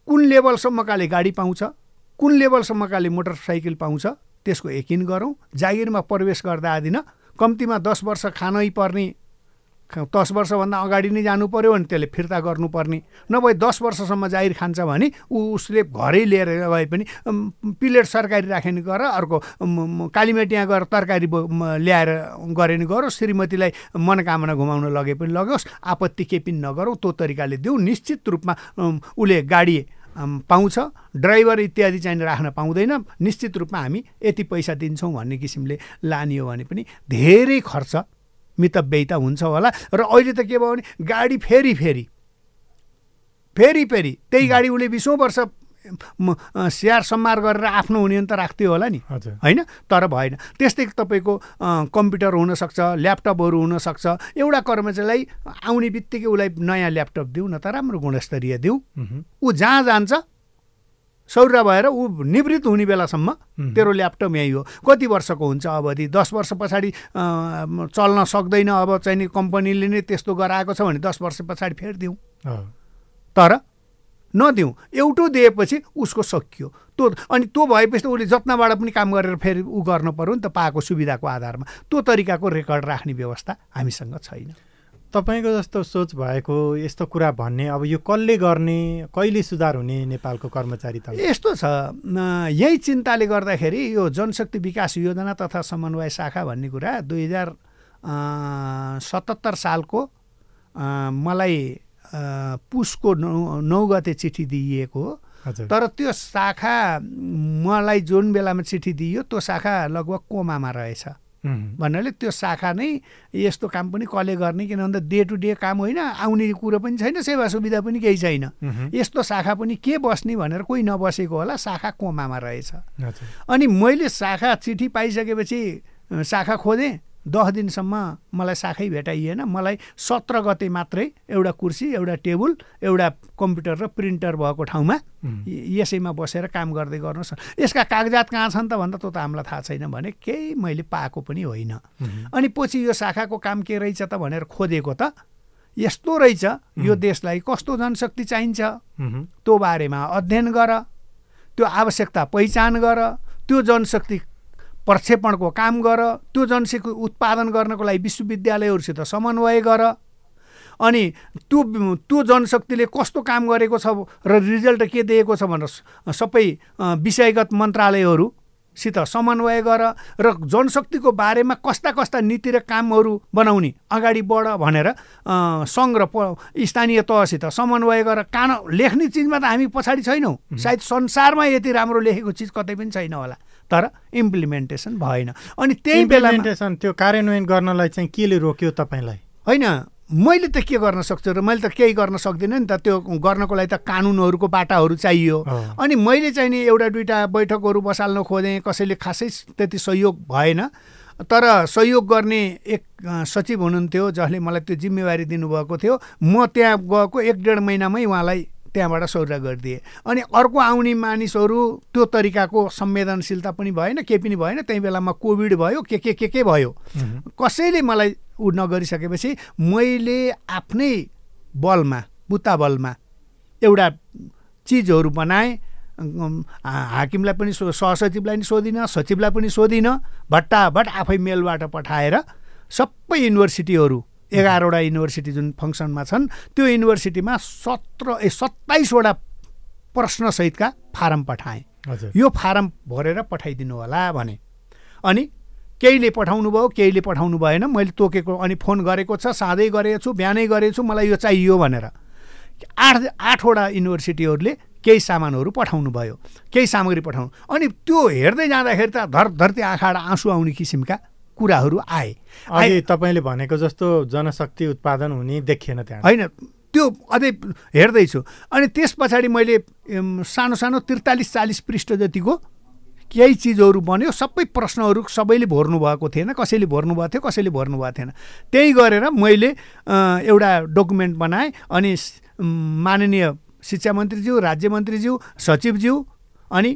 कुन 0.09 0.25
लेभलसम्मकाले 0.25 1.07
गाडी 1.07 1.31
पाउँछ 1.35 1.63
कुन 2.19 2.33
लेभलसम्मकाले 2.39 3.09
मोटरसाइकल 3.09 3.75
पाउँछ 3.75 4.07
त्यसको 4.47 4.71
यकिन 4.71 5.05
गरौँ। 5.05 5.35
जागिरमा 5.55 6.01
प्रवेश 6.07 6.43
गर्दा 6.47 6.73
आदिन 6.73 6.97
कम्तीमा 7.39 7.79
दस 7.79 8.05
वर्ष 8.05 8.27
खानै 8.37 8.69
पर्ने 8.77 9.15
दस 9.89 10.33
वर्षभन्दा 10.37 10.79
अगाडि 10.85 11.11
नै 11.17 11.23
जानु 11.25 11.47
पऱ्यो 11.49 11.73
भने 11.73 11.85
त्यसले 11.89 12.07
फिर्ता 12.13 12.39
गर्नुपर्ने। 12.45 12.99
नभए 13.33 13.53
दस 13.57 13.81
वर्षसम्म 13.83 14.29
जागिर 14.29 14.53
खान्छ 14.61 14.81
भने 14.85 15.11
ऊ 15.33 15.57
उसले 15.57 15.83
घरै 15.89 16.25
लिएर 16.29 16.49
गए 16.69 16.85
पनि 16.93 17.05
प्लेट 17.81 18.05
सरकारी 18.05 18.49
राखे 18.53 18.71
नि 18.71 18.83
गर 18.85 19.01
अर्को 19.01 19.39
कालीमेटिया 20.13 20.65
गएर 20.69 20.85
तरकारी 20.93 21.27
ल्याएर 21.81 22.11
गरे 22.53 22.77
नि 22.77 22.85
गरोस् 22.85 23.17
श्रीमतीलाई 23.17 23.73
मनोकामना 23.97 24.55
घुमाउन 24.55 24.93
लगे 24.93 25.15
पनि 25.17 25.33
लगोस् 25.33 25.67
आपत्ति 25.81 26.25
केही 26.25 26.41
पनि 26.45 26.61
नगरौँ 26.61 26.97
त्यो 27.01 27.13
तरिकाले 27.17 27.57
देऊ 27.57 27.77
निश्चित 27.81 28.29
रूपमा 28.29 28.53
उसले 29.17 29.43
गाडी 29.49 29.79
पाउँछ। 30.19 30.79
ड्राइभर 31.17 31.61
इत्यादि 31.61 31.99
चाहिँ 31.99 32.21
राख्न 32.21 32.51
पाउँदैन। 32.51 32.93
निश्चित 33.21 33.57
रूपमा 33.57 33.79
हामी 33.79 34.05
यति 34.25 34.43
पैसा 34.43 34.75
दिन्छौँ 34.75 35.13
भन्ने 35.15 35.39
किसिमले 35.39 35.79
लाने 36.05 36.37
हो 36.37 36.47
भने 36.49 36.65
पनि 36.65 36.85
धेरै 37.11 37.61
खर्च 37.61 37.97
मितव्ययिता 38.59 39.15
हुन्छ 39.15 39.43
होला। 39.43 39.71
र 39.95 40.01
अहिले 40.03 40.33
त 40.33 40.41
के 40.43 40.59
भयो 40.59 40.75
भने 40.75 40.83
गाडी 41.07 41.37
फेरि 41.39 41.75
फेरि 41.75 42.07
फेरि 43.57 43.85
फेरि 43.85 44.13
त्यही 44.31 44.47
गाडी 44.47 44.69
उसले 44.69 44.89
बिसौँ 44.89 45.17
वर्ष 45.17 45.39
स्याहार 45.79 47.03
सम्मार 47.03 47.41
गरेर 47.41 47.65
आफ्नो 47.65 47.99
हुने 48.01 48.21
त 48.27 48.33
राख्थ्यो 48.33 48.71
होला 48.71 48.89
नि। 48.89 49.01
होइन? 49.09 49.63
तर 49.89 50.07
भएन। 50.07 50.35
त्यस्तै 50.59 50.87
तपाईँको 50.97 51.35
कम्प्युटर 51.89 52.33
हुनसक्छ 52.35 52.79
ल्यापटपहरू 52.99 53.59
हुनसक्छ 53.61 54.07
एउटा 54.37 54.61
कर्मचारीलाई 54.61 55.21
आउने 55.65 55.89
बित्तिकै 55.91 56.27
उसलाई 56.27 56.49
नयाँ 56.61 56.91
ल्यापटप 56.91 57.27
दिउँ 57.31 57.49
न 57.49 57.59
त 57.59 57.67
राम्रो 57.73 57.99
गुणस्तरीय 57.99 58.59
दिउँ 58.59 58.79
ऊ 59.43 59.53
जहाँ 59.53 59.83
जान्छ 59.85 60.13
सौर्य 61.31 61.63
भएर 61.63 61.87
ऊ 61.93 62.25
निवृत्त 62.25 62.67
हुने 62.67 62.85
बेलासम्म 62.89 63.29
तेरो 63.77 63.93
ल्यापटप 63.93 64.33
यहीँ 64.37 64.53
हो। 64.53 64.63
कति 64.81 65.07
वर्षको 65.07 65.45
हुन्छ 65.47 65.67
अवधि? 65.69 66.07
दस 66.09 66.33
वर्ष 66.33 66.53
पछाडि 66.57 66.91
चल्न 67.93 68.25
सक्दैन 68.25 68.69
अब 68.73 68.97
चाहिँ 69.05 69.19
नि 69.19 69.27
कम्पनीले 69.29 69.89
नै 69.89 70.01
त्यस्तो 70.09 70.35
गराएको 70.35 70.73
छ 70.73 70.81
भने 70.89 70.99
दस 71.05 71.21
वर्ष 71.21 71.41
पछाडि 71.45 71.75
फेरि 71.77 71.99
दिउँ। 72.01 72.17
तर 73.37 73.61
नदिउँ। 74.35 74.75
एउटो 74.95 75.29
दिएपछि 75.29 75.83
उसको 75.97 76.23
सकियो। 76.23 76.69
त्यो 76.97 77.07
अनि 77.31 77.47
त्यो 77.55 77.67
भएपछि 77.67 78.03
त 78.03 78.07
उसले 78.07 78.27
जत्नाबाट 78.27 78.73
पनि 78.79 78.91
काम 78.91 79.13
गरेर 79.15 79.37
फेरि 79.39 79.63
ऊ 79.63 79.81
गर्नु 79.83 80.13
पऱ्यो 80.13 80.35
नि 80.35 80.41
त 80.43 80.47
पाएको 80.51 80.81
सुविधाको 80.81 81.27
आधारमा। 81.27 81.65
त्यो 81.89 82.01
तरिकाको 82.03 82.49
रेकर्ड 82.49 82.85
राख्ने 82.85 83.13
व्यवस्था 83.13 83.53
हामीसँग 83.77 84.19
छैन। 84.19 84.53
तपाईँको 85.09 85.51
जस्तो 85.57 85.83
सोच 85.83 86.15
भएको 86.21 86.77
यस्तो 86.85 87.05
कुरा 87.09 87.31
भन्ने 87.33 87.67
अब 87.73 87.85
यो 87.89 87.99
कसले 88.05 88.37
गर्ने 88.37 89.09
कहिले 89.09 89.43
सुधार 89.43 89.77
हुने 89.81 90.05
नेपालको 90.05 90.49
कर्मचारी 90.53 91.01
त 91.01 91.17
यस्तो 91.17 91.55
छ। 91.57 91.65
यही 92.53 92.77
चिन्ताले 92.77 93.27
गर्दाखेरि 93.27 93.81
यो 93.95 94.09
जनशक्ति 94.13 94.59
विकास 94.59 94.97
योजना 94.99 95.33
तथा 95.41 95.61
समन्वय 95.65 96.11
शाखा 96.13 96.45
भन्ने 96.45 96.69
कुरा 96.69 97.01
दुई 97.09 97.25
हजार 97.25 97.49
सतहत्तर 99.01 99.55
सालको 99.55 100.01
मलाई 100.77 101.57
पुसको 102.15 103.15
नौ 103.15 103.61
नौ 103.61 103.87
गते 103.87 104.15
चिठी 104.15 104.45
दिइएको 104.47 105.03
हो। 105.03 105.13
तर 105.71 105.87
त्यो 105.97 106.13
शाखा 106.13 106.99
मलाई 107.65 108.01
जुन 108.01 108.33
बेलामा 108.33 108.63
चिठी 108.63 108.93
दिइयो 108.93 109.23
त्यो 109.23 109.41
शाखा 109.41 109.87
लगभग 109.87 110.21
कोमामा 110.31 110.71
रहेछ। 110.71 111.05
भन्नाले 111.79 112.11
त्यो 112.19 112.31
शाखा 112.31 112.73
नै 112.73 113.01
यस्तो 113.31 113.69
काम 113.69 113.91
पनि 113.93 114.05
कसले 114.11 114.35
गर्ने 114.37 114.67
किन 114.67 114.79
भन्दा 114.79 115.01
डे 115.07 115.25
टु 115.25 115.37
डे 115.37 115.55
काम 115.55 115.79
होइन 115.79 115.99
आउने 115.99 116.53
कुरो 116.53 116.79
पनि 116.79 116.97
छैन 116.99 117.23
सेवा 117.23 117.47
सुविधा 117.49 117.81
पनि 117.81 118.01
केही 118.01 118.19
छैन। 118.19 118.91
यस्तो 118.95 119.23
शाखा 119.23 119.55
पनि 119.55 119.75
के 119.79 119.99
बस्ने 120.03 120.37
भनेर 120.37 120.63
कोही 120.67 120.83
नबसेको 120.83 121.37
होला 121.37 121.57
शाखा 121.57 121.91
कोमामा 121.95 122.39
रहेछ। 122.39 122.71
अनि 123.49 123.67
मैले 123.67 124.09
शाखा 124.09 124.55
चिठी 124.55 124.89
पाइसकेपछि 124.89 125.61
शाखा 126.25 126.57
खोजेँ 126.57 126.99
दस 127.29 127.49
दिनसम्म 127.53 127.95
मलाई 128.35 128.55
साखै 128.55 128.89
भेटाइएन। 128.89 129.41
मलाई 129.45 129.77
सत्र 129.97 130.41
गते 130.41 130.69
मात्रै 130.69 131.07
एउटा 131.31 131.53
कुर्सी 131.61 131.87
एउटा 131.95 132.15
टेबल 132.25 132.51
एउटा 132.83 133.09
कम्प्युटर 133.39 133.77
र 133.79 133.87
प्रिन्टर 133.93 134.37
भएको 134.37 134.65
ठाउँमा 134.65 134.97
यसैमा 135.79 136.13
बसेर 136.13 136.47
काम 136.49 136.73
गर्दै 136.73 136.99
गर्नुहोस्। 136.99 137.61
यसका 137.61 137.83
कागजात 137.85 138.29
कहाँ 138.31 138.49
छन् 138.51 138.69
त 138.69 138.73
भन्दा 138.79 138.99
त्यो 138.99 139.11
त 139.11 139.17
हामीलाई 139.19 139.45
थाहा 139.45 139.61
छैन 139.67 139.87
भने 139.91 140.11
केही 140.19 140.55
मैले 140.55 140.83
पाएको 140.89 141.21
पनि 141.21 141.43
होइन। 141.43 141.73
अनि 142.35 142.49
पछि 142.49 142.79
यो 142.87 142.93
शाखाको 142.93 143.37
काम 143.39 143.63
के 143.63 143.79
रहेछ 143.79 144.03
त 144.03 144.15
भनेर 144.15 144.45
खोजेको 144.47 144.95
त 144.95 145.13
यस्तो 145.77 146.13
रहेछ 146.19 146.45
यो 146.83 146.95
देशलाई 146.97 147.39
कस्तो 147.47 147.77
जनशक्ति 147.77 148.25
चाहिन्छ? 148.25 148.61
त्यो 149.45 149.55
बारेमा 149.59 150.01
अध्ययन 150.19 150.51
गर 150.51 150.73
त्यो 151.59 151.67
आवश्यकता 151.67 152.25
पहिचान 152.35 152.79
गर 152.79 152.99
त्यो 153.47 153.63
जनशक्ति 153.63 154.19
प्रक्षेपणको 154.89 155.51
काम 155.53 155.81
गर 155.85 156.01
त्यो 156.33 156.47
जनशक्ति 156.49 156.91
उत्पादन 157.07 157.49
गर्नको 157.53 157.85
लागि 157.85 157.99
विश्वविद्यालयहरूसित 158.03 159.01
समन्वय 159.05 159.61
गर। 159.61 159.83
अनि 160.81 161.03
त्यो 161.51 161.63
त्यो 162.09 162.23
जनशक्तिले 162.25 162.85
कस्तो 162.87 163.21
काम 163.21 163.49
गरेको 163.51 163.79
छ 163.79 163.87
र 164.27 164.39
रिजल्ट 164.41 164.83
के 164.89 165.03
दिएको 165.03 165.37
छ 165.37 165.43
भनेर 165.45 166.13
सबै 166.15 166.47
विषयगत 166.79 167.53
मन्त्रालयहरूसित 167.53 168.99
समन्वय 169.11 169.63
गर 169.63 169.83
र 170.23 170.27
जनशक्तिको 170.47 171.13
बारेमा 171.13 171.55
कस्ता 171.67 171.91
कस्ता 171.99 172.21
नीति 172.23 172.51
र 172.51 172.59
कामहरू 172.63 173.13
बनाउने 173.35 173.75
अगाडि 173.91 174.23
बढ 174.23 174.47
भनेर 174.63 174.89
सङ्घ 175.67 175.99
र 175.99 176.07
स्थानीय 176.63 177.03
तहसित 177.03 177.45
समन्वय 177.51 178.03
गरेर 178.07 178.31
कान 178.31 178.71
लेख्ने 178.71 179.07
चिजमा 179.11 179.39
त 179.39 179.45
हामी 179.51 179.67
पछाडि 179.75 180.03
छैनौँ। 180.07 180.37
सायद 180.55 180.81
संसारमा 180.81 181.45
यति 181.59 181.73
राम्रो 181.75 182.01
लेखेको 182.07 182.33
चिज 182.39 182.51
कतै 182.55 182.75
पनि 182.79 182.91
छैन 182.95 183.15
होला। 183.19 183.37
तर 183.71 183.89
इम्प्लिमेन्टेसन 184.15 184.97
भएन। 184.99 185.29
अनि 185.59 185.75
त्यही 185.85 186.05
बेला 186.05 186.31
त्यो 186.81 186.93
कार्यान्वयन 186.93 187.45
गर्नलाई 187.45 187.89
चाहिँ 187.89 188.09
केले 188.11 188.39
रोक्यो 188.39 188.71
तपाईँलाई? 188.73 189.19
होइन 189.47 189.65
मैले 190.09 190.49
त 190.49 190.65
के 190.65 190.79
गर्न 190.81 191.03
सक्छु 191.05 191.33
र 191.37 191.41
मैले 191.45 191.61
त 191.61 191.73
केही 191.77 191.93
गर्न 191.93 192.17
सक्दिनँ 192.17 192.59
नि 192.59 192.67
त 192.67 192.81
त्यो 192.81 192.97
गर्नको 193.21 193.55
लागि 193.55 193.69
त 193.69 193.85
कानुनहरूको 193.85 194.49
बाटाहरू 194.49 194.97
चाहियो। 194.97 195.39
अनि 195.77 195.95
मैले 195.95 196.31
चाहिँ 196.33 196.51
नि 196.51 196.65
एउटा 196.65 196.89
दुइटा 196.97 197.27
बैठकहरू 197.29 197.81
बसाल्न 197.85 198.25
खोजेँ 198.25 198.61
कसैले 198.65 198.95
खासै 198.97 199.29
त्यति 199.53 199.79
सहयोग 199.79 200.25
भएन। 200.25 200.61
तर 201.29 201.67
सहयोग 201.67 202.07
गर्ने 202.09 202.41
एक 202.65 202.83
सचिव 203.05 203.63
हुनुहुन्थ्यो 203.63 204.11
जसले 204.17 204.39
मलाई 204.39 204.61
त्यो 204.65 204.77
जिम्मेवारी 204.81 205.25
दिनुभएको 205.29 205.77
थियो। 205.77 205.95
म 206.23 206.47
त्यहाँ 206.47 206.79
गएको 206.79 207.21
एक 207.21 207.37
डेढ 207.43 207.59
महिनामै 207.59 208.05
उहाँलाई 208.05 208.47
त्यहाँबाट 208.79 209.05
सौर्य 209.11 209.39
गरिदिए। 209.43 209.81
अनि 210.07 210.21
अर्को 210.31 210.59
आउने 210.61 210.95
मानिसहरू 210.95 211.59
त्यो 211.93 212.05
तरिकाको 212.15 212.69
संवेदनशीलता 212.71 213.51
पनि 213.59 213.71
भएन 213.75 214.03
केही 214.07 214.19
पनि 214.23 214.37
भएन। 214.39 214.63
त्यही 214.63 214.81
बेलामा 214.81 215.13
कोभिड 215.19 215.55
भयो 215.59 215.83
के 215.83 215.99
के 215.99 216.13
के 216.15 216.29
के 216.31 216.43
भयो? 216.45 216.71
कसैले 217.35 217.83
मलाई 217.83 218.17
उ 218.39 218.51
नगरिसकेपछि 218.55 219.37
मैले 219.59 220.19
आफ्नै 220.31 220.95
बलमा 221.57 222.03
बुत्ता 222.31 222.57
बलमा 222.57 222.95
एउटा 223.63 223.89
चिजहरू 224.67 225.11
बनाएँ। 225.11 225.59
हाकिमलाई 225.99 227.35
पनि 227.35 227.53
सहसचिवलाई 227.53 228.37
पनि 228.37 228.45
सोधिनँ 228.45 228.87
सचिवलाई 228.87 229.31
पनि 229.35 229.49
सोधिनँ 229.51 229.95
भट्टाभट 230.31 230.89
आफै 230.95 231.17
मेलबाट 231.19 231.63
पठाएर 231.75 232.15
सबै 232.71 233.19
युनिभर्सिटीहरू 233.19 233.99
एघारवटा 234.33 234.79
युनिभर्सिटी 234.81 235.33
जुन 235.33 235.53
फङ्सनमा 235.61 236.05
छन् 236.05 236.29
त्यो 236.57 236.67
युनिभर्सिटीमा 236.67 237.37
सत्र 237.37 238.19
ए 238.23 238.29
सत्ताइसवटा 238.29 239.13
प्रश्नसहितका 239.95 240.69
फारम 240.97 241.23
पठाएँ। 241.25 241.65
यो 242.17 242.29
फारम 242.37 242.67
भरेर 242.89 243.23
पठाइदिनु 243.31 243.75
होला 243.75 244.13
भने। 244.13 244.39
अनि 245.05 245.23
केहीले 245.81 246.11
पठाउनु 246.11 246.51
भयो 246.51 246.69
केहीले 246.77 247.01
पठाउनु 247.01 247.39
भएन 247.39 247.65
मैले 247.71 247.91
तोकेको 247.97 248.37
अनि 248.37 248.55
फोन 248.63 248.85
गरेको 248.85 249.17
छ 249.17 249.33
गरेको 249.73 249.99
छु 250.03 250.13
बिहानै 250.13 250.47
गरेको 250.47 250.75
छु 250.77 250.83
मलाई 250.83 251.09
यो 251.09 251.17
चाहियो 251.17 251.59
भनेर। 251.59 251.87
आठ 252.79 252.97
आठवटा 253.17 253.69
युनिभर्सिटीहरूले 253.69 254.53
केही 254.85 255.01
सामानहरू 255.01 255.51
पठाउनु 255.51 255.91
भयो 255.91 256.15
केही 256.53 256.67
सामग्री 256.67 257.01
पठाउनु। 257.01 257.31
अनि 257.55 257.67
त्यो 257.87 257.99
हेर्दै 258.09 258.49
जाँदाखेरि 258.49 258.93
त 258.93 259.07
धर 259.07 259.27
धरती 259.39 259.61
आँखाबाट 259.63 259.97
आँसु 259.97 260.31
आउने 260.31 260.53
किसिमका 260.53 260.97
कुराहरू 261.39 261.79
आए। 261.81 262.11
अहिले 262.51 262.81
तपाईँले 262.83 263.21
भनेको 263.23 263.57
जस्तो 263.57 263.87
जनशक्ति 264.11 264.67
उत्पादन 264.67 265.13
हुने 265.13 265.41
देखिएन 265.47 265.83
त्यहाँ। 265.83 266.03
होइन 266.03 266.27
त्यो 266.75 266.85
अझै 267.09 267.31
हेर्दैछु। 267.75 268.21
अनि 268.53 268.67
त्यस 268.69 268.93
पछाडि 269.01 269.29
मैले 269.29 269.59
सानो 270.27 270.55
सानो 270.55 270.79
त्रितालिस 270.85 271.33
चालिस 271.33 271.61
पृष्ठ 271.65 271.93
जतिको 271.95 272.35
केही 273.11 273.35
चिजहरू 273.35 273.81
बन्यो 273.81 274.11
सबै 274.13 274.45
प्रश्नहरू 274.53 275.03
सबैले 275.09 275.47
भर्नु 275.49 275.79
भएको 275.81 276.09
थिएन 276.13 276.33
कसैले 276.37 276.67
भर्नु 276.69 276.95
भएको 276.95 277.09
थियो 277.09 277.23
कसैले 277.25 277.51
भर्नु 277.51 277.79
भएको 277.79 277.93
थिएन। 277.97 278.11
त्यही 278.53 278.73
गरेर 278.73 279.05
मैले 279.17 279.49
एउटा 280.29 280.51
डकुमेन्ट 280.77 281.17
बनाएँ 281.17 281.53
अनि 281.73 281.97
माननीय 282.85 283.33
शिक्षा 283.65 283.93
मन्त्रीज्यू 283.93 284.39
राज्य 284.39 284.69
मन्त्रीज्यू 284.69 285.13
सचिवज्यू 285.41 285.95
अनि 286.51 286.71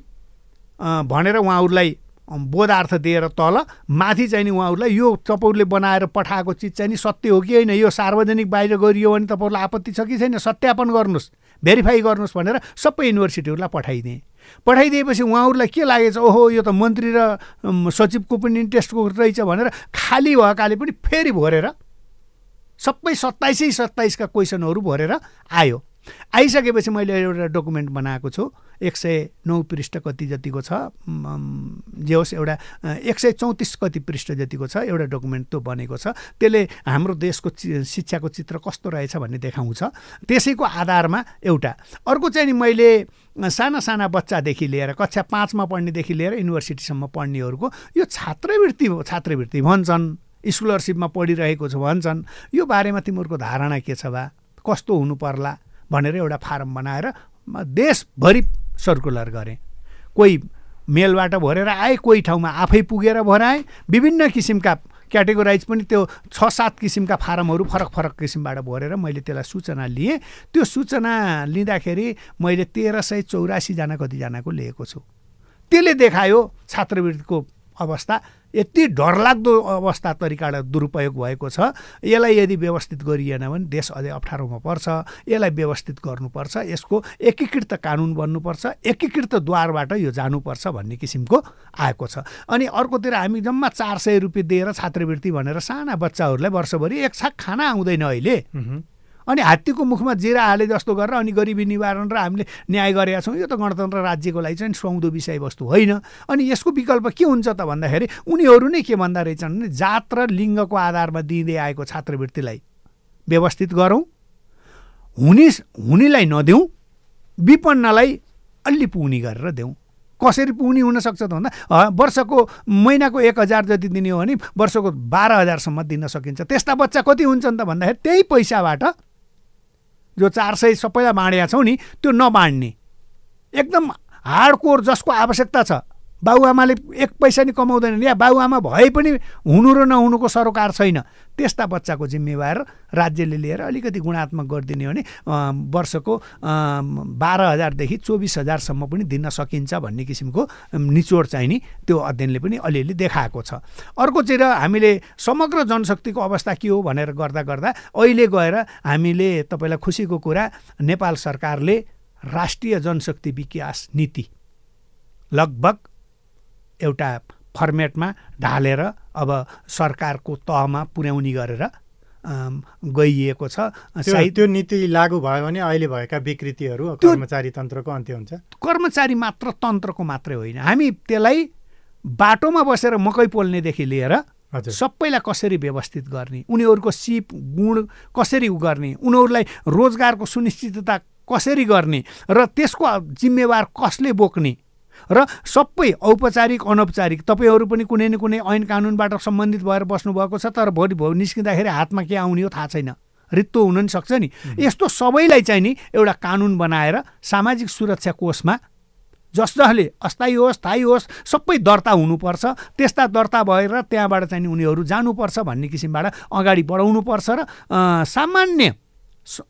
भनेर 0.81 1.37
उहाँहरूलाई 1.37 1.97
बोधार्थ 2.29 2.95
दिएर 2.95 3.27
तल 3.29 3.59
माथि 3.91 4.27
चाहिँ 4.29 4.45
नि 4.45 4.51
उहाँहरूलाई 4.51 4.91
यो 4.91 5.17
तपाईँहरूले 5.27 5.65
बनाएर 5.65 6.07
पठाएको 6.07 6.53
चिज 6.53 6.73
चाहिँ 6.73 6.91
नि 6.91 6.97
सत्य 6.97 7.29
हो 7.29 7.41
कि 7.41 7.55
होइन? 7.55 7.71
यो 7.71 7.91
सार्वजनिक 7.91 8.51
बाहिर 8.51 8.77
गरियो 8.77 9.13
भने 9.13 9.27
तपाईँहरूलाई 9.27 9.63
आपत्ति 9.63 9.93
छ 9.93 10.01
कि 10.07 10.19
छैन? 10.19 10.39
सत्यापन 10.39 10.91
गर्नुहोस् 10.91 11.31
भेरिफाई 11.63 12.01
गर्नुहोस् 12.03 12.37
भनेर 12.37 12.61
सबै 12.77 13.07
युनिभर्सिटीहरूलाई 13.07 13.69
पठाइदिएँ। 13.69 14.21
पठाइदिएपछि 14.67 15.23
उहाँहरूलाई 15.23 15.67
के 15.67 15.85
लागेछ? 15.85 16.17
ओहो 16.17 16.51
यो 16.51 16.63
त 16.63 16.69
मन्त्री 16.69 17.13
र 17.15 17.39
सचिवको 17.91 18.37
पनि 18.39 18.61
इन्ट्रेस्टको 18.61 19.07
रहेछ 19.09 19.41
भनेर 19.41 19.69
खाली 19.95 20.35
भएकाले 20.37 20.77
पनि 20.77 20.93
फेरि 21.05 21.33
भरेर 21.33 21.67
सबै 22.81 23.15
सत्ताइसै 23.15 23.71
सत्ताइसका 23.71 24.27
क्वेसनहरू 24.27 24.81
भरेर 24.81 25.13
आयो। 25.51 25.79
आइसकेपछि 26.35 26.91
मैले 26.91 27.21
एउटा 27.21 27.47
डकुमेन्ट 27.55 27.91
बनाएको 27.91 28.31
छु। 28.31 28.51
एक 28.83 28.97
सय 28.97 29.29
नौ 29.47 29.63
पृष्ठ 29.63 29.99
कति 30.03 30.27
जतिको 30.27 30.61
छ 30.61 30.91
जे 32.03 32.15
होस् 32.15 32.35
एउटा 32.35 32.55
एक 32.99 33.19
सय 33.19 33.33
चौतिस 33.33 33.75
कति 33.79 34.01
पृष्ठ 34.03 34.33
जतिको 34.35 34.67
छ 34.67 34.77
एउटा 34.91 35.05
डकुमेन्ट 35.15 35.47
त्यो 35.49 35.61
बनेको 35.61 35.97
छ। 35.97 36.07
त्यसले 36.41 36.63
हाम्रो 36.87 37.15
देशको 37.15 37.51
शिक्षाको 37.87 38.29
चित्र 38.29 38.59
कस्तो 38.59 38.91
रहेछ 38.91 39.17
भन्ने 39.17 39.39
देखाउँछ। 39.39 39.83
त्यसैको 40.27 40.65
आधारमा 40.65 41.25
एउटा। 41.47 41.73
अर्को 42.03 42.29
चाहिँ 42.29 42.47
नि 42.47 42.53
मैले 42.53 42.91
साना 43.39 43.81
साना 43.81 44.09
बच्चादेखि 44.11 44.67
लिएर 44.67 44.93
कक्षा 44.99 45.23
पाँचमा 45.31 45.65
पढ्नेदेखि 45.65 46.15
लिएर 46.15 46.33
युनिभर्सिटीसम्म 46.43 47.07
पढ्नेहरूको 47.15 47.73
यो 47.97 48.05
छात्रवृत्ति 48.05 48.87
छात्रवृत्ति 49.07 49.61
भन्छन्। 49.63 50.17
स्कलरसिपमा 50.43 51.07
पढिरहेको 51.07 51.69
छ 51.71 51.75
भन्छन्। 51.79 52.25
यो 52.55 52.67
बारेमा 52.67 53.01
तिमीहरूको 53.01 53.37
धारणा 53.39 53.79
के 53.79 53.95
छ 53.95 54.11
बा? 54.11 54.31
कस्तो 54.59 54.91
हुनु 54.91 55.15
पर्ला? 55.15 55.53
भनेर 55.93 56.17
एउटा 56.17 56.37
फारम 56.39 56.75
बनाएर 56.75 57.13
देशभरि 57.49 58.43
सर्कुलर 58.79 59.31
गरेँ। 59.31 59.57
कोही 60.17 60.39
मेलबाट 60.89 61.35
भरेर 61.37 61.69
आए 61.69 61.97
कोही 61.97 62.21
ठाउँमा 62.23 62.51
आफै 62.63 62.83
पुगेर 62.91 63.23
भराएँ 63.23 63.65
विभिन्न 63.91 64.29
किसिमका 64.31 64.75
क्याटेगोराइज 65.13 65.65
पनि 65.65 65.83
त्यो 65.85 66.01
छ 66.33 66.49
सात 66.49 66.79
किसिमका 66.81 67.17
फारमहरू 67.17 67.65
फरक 67.65 67.89
फरक 67.95 68.13
किसिमबाट 68.19 68.59
भरेर 68.65 68.97
मैले 68.97 69.21
त्यसलाई 69.21 69.45
सूचना 69.45 69.87
लिएँ। 69.87 70.19
त्यो 70.53 70.65
सूचना 70.65 71.45
लिँदाखेरि 71.47 72.07
मैले 72.41 72.65
तेह्र 72.65 73.01
सय 73.01 73.23
चौरासीजना 73.23 73.97
कतिजनाको 73.97 74.51
लिएको 74.51 74.85
छु। 74.85 75.01
त्यसले 75.73 75.95
देखायो 75.95 76.39
छात्रवृत्तिको 76.69 77.47
अवस्था 77.77 78.21
यति 78.55 78.87
डरलाग्दो 78.93 79.55
अवस्था 79.61 80.13
तरिकाबाट 80.13 80.65
दुरुपयोग 80.65 81.15
भएको 81.17 81.49
छ। 81.49 81.73
यसलाई 82.05 82.39
यदि 82.39 82.57
व्यवस्थित 82.57 83.03
गरिएन 83.03 83.49
भने 83.49 83.65
देश 83.67 83.91
अझै 83.91 84.09
अप्ठ्यारोमा 84.11 84.59
पर्छ। 84.59 84.89
यसलाई 85.29 85.51
व्यवस्थित 85.51 86.01
गर्नुपर्छ। 86.05 86.57
यसको 86.69 87.03
एकीकृत 87.21 87.73
कानुन 87.81 88.15
बन्नुपर्छ। 88.15 88.67
एकीकृत 88.87 89.35
द्वारबाट 89.43 89.93
यो 89.93 90.11
जानुपर्छ 90.11 90.67
भन्ने 90.69 90.97
किसिमको 90.97 91.43
आएको 91.81 92.07
छ। 92.07 92.19
अनि 92.49 92.67
अर्कोतिर 92.67 93.15
हामी 93.15 93.41
जम्मा 93.41 93.69
चार 93.69 93.99
सय 93.99 94.19
रुपियाँ 94.19 94.47
दिएर 94.47 94.73
छात्रवृत्ति 94.73 95.31
भनेर 95.31 95.59
साना 95.61 95.97
बच्चाहरूलाई 95.97 96.51
वर्षभरि 96.51 96.99
एक 97.05 97.15
छाक 97.15 97.33
खाना 97.41 97.69
आउँदैन 97.71 98.03
अहिले। 98.03 98.37
अनि 99.29 99.41
हात्तीको 99.43 99.85
मुखमा 99.85 100.15
जिरा 100.15 100.43
हाले 100.45 100.67
जस्तो 100.67 100.95
गरेर 100.95 101.15
अनि 101.15 101.33
गरिबी 101.33 101.65
निवारण 101.65 102.09
र 102.09 102.17
हामीले 102.17 102.45
न्याय 102.71 102.93
गरेका 102.93 103.21
छौँ। 103.21 103.37
यो 103.37 103.47
त 103.47 103.55
गणतन्त्र 103.55 103.99
राज्यको 104.03 104.41
लागि 104.41 104.57
चाहिँ 104.57 104.75
सुहाउँदो 104.75 105.09
विषयवस्तु 105.11 105.65
होइन। 105.65 105.93
अनि 106.29 106.43
यसको 106.51 106.71
विकल्प 106.71 107.07
के 107.15 107.25
हुन्छ 107.25 107.49
त 107.49 107.61
भन्दाखेरि 107.63 108.07
उनीहरू 108.27 108.67
नै 108.69 108.83
के 108.83 108.97
भन्दा 108.97 109.23
रहेछन् 109.23 109.59
भने 109.59 109.69
जात 109.71 110.15
र 110.15 110.27
लिङ्गको 110.31 110.77
आधारमा 110.77 111.21
दिँदै 111.23 111.57
आएको 111.57 111.85
छात्रवृत्तिलाई 111.85 112.59
व्यवस्थित 113.29 113.71
गरौँ 113.75 114.03
हुने 115.19 115.47
हुनेलाई 115.79 116.27
नदेऊ 116.27 116.61
विपन्नलाई 117.39 118.11
अलि 118.65 118.87
पुग्ने 118.87 119.21
गरेर 119.21 119.51
देऊ। 119.53 119.71
कसरी 120.21 120.53
पुग्ने 120.55 120.81
हुनसक्छ 120.81 121.23
त 121.23 121.31
भन्दा 121.31 121.51
वर्षको 121.99 122.39
महिनाको 122.71 123.21
एक 123.21 123.39
हजार 123.39 123.65
जति 123.67 123.89
दिने 123.91 124.11
हो 124.11 124.19
भने 124.19 124.35
वर्षको 124.55 124.91
बाह्र 125.11 125.33
हजारसम्म 125.43 125.83
दिन 125.83 126.07
सकिन्छ। 126.07 126.41
त्यस्ता 126.47 126.75
बच्चा 126.75 127.01
कति 127.03 127.25
हुन्छन् 127.27 127.59
त 127.59 127.63
भन्दाखेरि 127.67 127.99
त्यही 128.03 128.23
पैसाबाट 128.31 128.83
जो 130.23 130.29
चार 130.31 130.55
सय 130.55 130.75
सबैलाई 130.79 131.13
बाँडेका 131.13 131.47
छौँ 131.51 131.65
नि 131.65 131.75
त्यो 131.99 132.11
नबाँड्ने 132.15 132.71
एकदम 133.55 133.91
हार्डकोर 134.27 134.81
जसको 134.87 135.11
आवश्यकता 135.13 135.63
छ। 135.63 135.73
बाबुआमाले 136.25 136.75
एक 137.03 137.11
पैसा 137.21 137.43
नि 137.43 137.53
कमाउँदैनन् 137.53 138.03
या 138.03 138.15
बाबुआमा 138.15 138.59
भए 138.61 138.89
पनि 138.95 139.11
हुनु 139.43 139.71
र 139.75 139.85
नहुनुको 139.87 140.29
सरोकार 140.29 140.71
छैन। 140.73 141.01
त्यस्ता 141.33 141.67
बच्चाको 141.67 142.07
जिम्मेवार 142.07 142.57
राज्यले 142.95 143.37
लिएर 143.37 143.61
अलिकति 143.63 144.01
गुणात्मक 144.01 144.47
गरिदिने 144.47 144.85
हो 144.85 144.93
भने 144.93 145.03
वर्षको 145.73 146.13
बाह्र 146.43 147.43
हजारदेखि 147.43 147.97
चौबिस 147.97 148.39
हजारसम्म 148.39 148.87
पनि 148.87 149.05
दिन 149.05 149.29
सकिन्छ 149.31 149.75
भन्ने 149.75 150.05
किसिमको 150.05 150.43
निचोड 150.77 151.27
चाहिँ 151.27 151.49
नि 151.49 151.61
त्यो 151.87 151.97
अध्ययनले 151.99 152.39
पनि 152.39 152.57
अलिअलि 152.61 152.95
देखाएको 152.95 153.43
छ। 153.43 153.55
अर्कोतिर 153.99 154.43
हामीले 154.43 154.91
समग्र 155.19 155.65
जनशक्तिको 155.65 156.21
अवस्था 156.21 156.55
के 156.55 156.69
हो 156.69 156.83
भनेर 156.83 157.13
गर्दा 157.13 157.43
गर्दा 157.43 157.71
अहिले 157.97 158.27
गएर 158.29 158.55
हामीले 158.85 159.31
तपाईँलाई 159.51 159.79
खुसीको 159.81 160.19
कुरा 160.19 160.51
नेपाल 160.81 161.15
सरकारले 161.17 161.77
राष्ट्रिय 162.23 162.81
जनशक्ति 162.81 163.31
विकास 163.33 163.89
नीति 163.97 164.27
लगभग 165.33 165.77
एउटा 166.83 167.11
फर्मेटमा 167.57 168.09
ढालेर 168.43 168.81
अब 169.15 169.31
सरकारको 169.69 170.37
तहमा 170.49 170.85
पुर्याउने 170.95 171.33
गरेर 171.33 171.65
गइएको 172.25 173.49
छ। 173.49 173.59
सायद 173.99 174.35
त्यो 174.35 174.47
नीति 174.47 174.87
लागू 174.87 175.21
भयो 175.21 175.45
भने 175.45 175.61
अहिले 175.61 175.87
भएका 175.89 176.19
विकृतिहरू 176.19 176.85
कर्मचारी 177.03 177.51
तन्त्रको 177.51 177.91
अन्त्य 177.91 178.13
हुन्छ। 178.15 178.33
कर्मचारी 178.63 179.15
मात्र 179.15 179.51
तन्त्रको 179.59 180.03
मात्रै 180.03 180.35
होइन। 180.35 180.59
हामी 180.59 180.91
त्यसलाई 181.03 181.39
बाटोमा 182.05 182.63
बसेर 182.63 182.97
मकै 182.99 183.27
पोल्नेदेखि 183.27 183.85
लिएर 183.85 184.15
सबैलाई 184.53 185.21
कसरी 185.27 185.57
व्यवस्थित 185.57 186.09
गर्ने 186.09 186.45
उनीहरूको 186.49 186.91
सिप 186.93 187.35
गुण 187.59 187.77
कसरी 188.17 188.49
गर्ने 188.49 188.95
उनीहरूलाई 189.03 189.45
रोजगारको 189.67 190.25
सुनिश्चितता 190.27 190.97
कसरी 191.27 191.65
गर्ने 191.65 192.01
र 192.31 192.45
त्यसको 192.47 192.87
जिम्मेवार 193.17 193.65
कसले 193.75 194.13
बोक्ने 194.13 194.53
र 195.11 195.27
सबै 195.45 195.93
औपचारिक 196.03 196.63
अनौपचारिक 196.63 197.23
तपाईँहरू 197.23 197.67
पनि 197.67 197.85
कुनै 197.85 198.09
न 198.09 198.17
कुनै 198.17 198.41
ऐन 198.41 198.65
कानुनबाट 198.65 199.21
सम्बन्धित 199.21 199.63
भएर 199.63 199.85
बस्नुभएको 199.85 200.39
छ 200.39 200.47
तर 200.47 200.71
भोलि 200.71 200.95
भो 200.95 201.13
निस्किँदाखेरि 201.13 201.69
हातमा 201.69 202.03
के 202.03 202.17
आउने 202.17 202.43
हो 202.43 202.49
थाहा 202.49 202.67
छैन। 202.67 202.93
रित्तो 203.33 203.65
हुन 203.65 203.79
नि 203.79 203.89
सक्छ 203.89 204.13
नि। 204.13 204.31
यस्तो 204.59 204.89
सबैलाई 204.89 205.43
चाहिँ 205.43 205.63
नि 205.63 205.77
एउटा 205.95 206.13
कानुन 206.13 206.59
बनाएर 206.59 207.03
सामाजिक 207.23 207.69
सुरक्षा 207.69 208.13
कोषमा 208.13 208.59
जस 209.35 209.55
जसले 209.59 209.93
अस्थायी 210.03 210.35
होस् 210.35 210.55
स्थायी 210.55 210.83
होस् 210.83 211.09
सबै 211.25 211.59
दर्ता 211.59 211.91
हुनुपर्छ 211.91 212.47
त्यस्ता 212.77 213.07
दर्ता 213.07 213.43
भएर 213.43 213.81
त्यहाँबाट 213.81 214.25
चाहिँ 214.25 214.47
उनीहरू 214.47 214.85
जानुपर्छ 214.85 215.39
भन्ने 215.39 215.69
किसिमबाट 215.69 216.13
अगाडि 216.33 216.63
बढाउनुपर्छ 216.63 217.31
र 217.31 217.45
सामान्य 218.05 218.75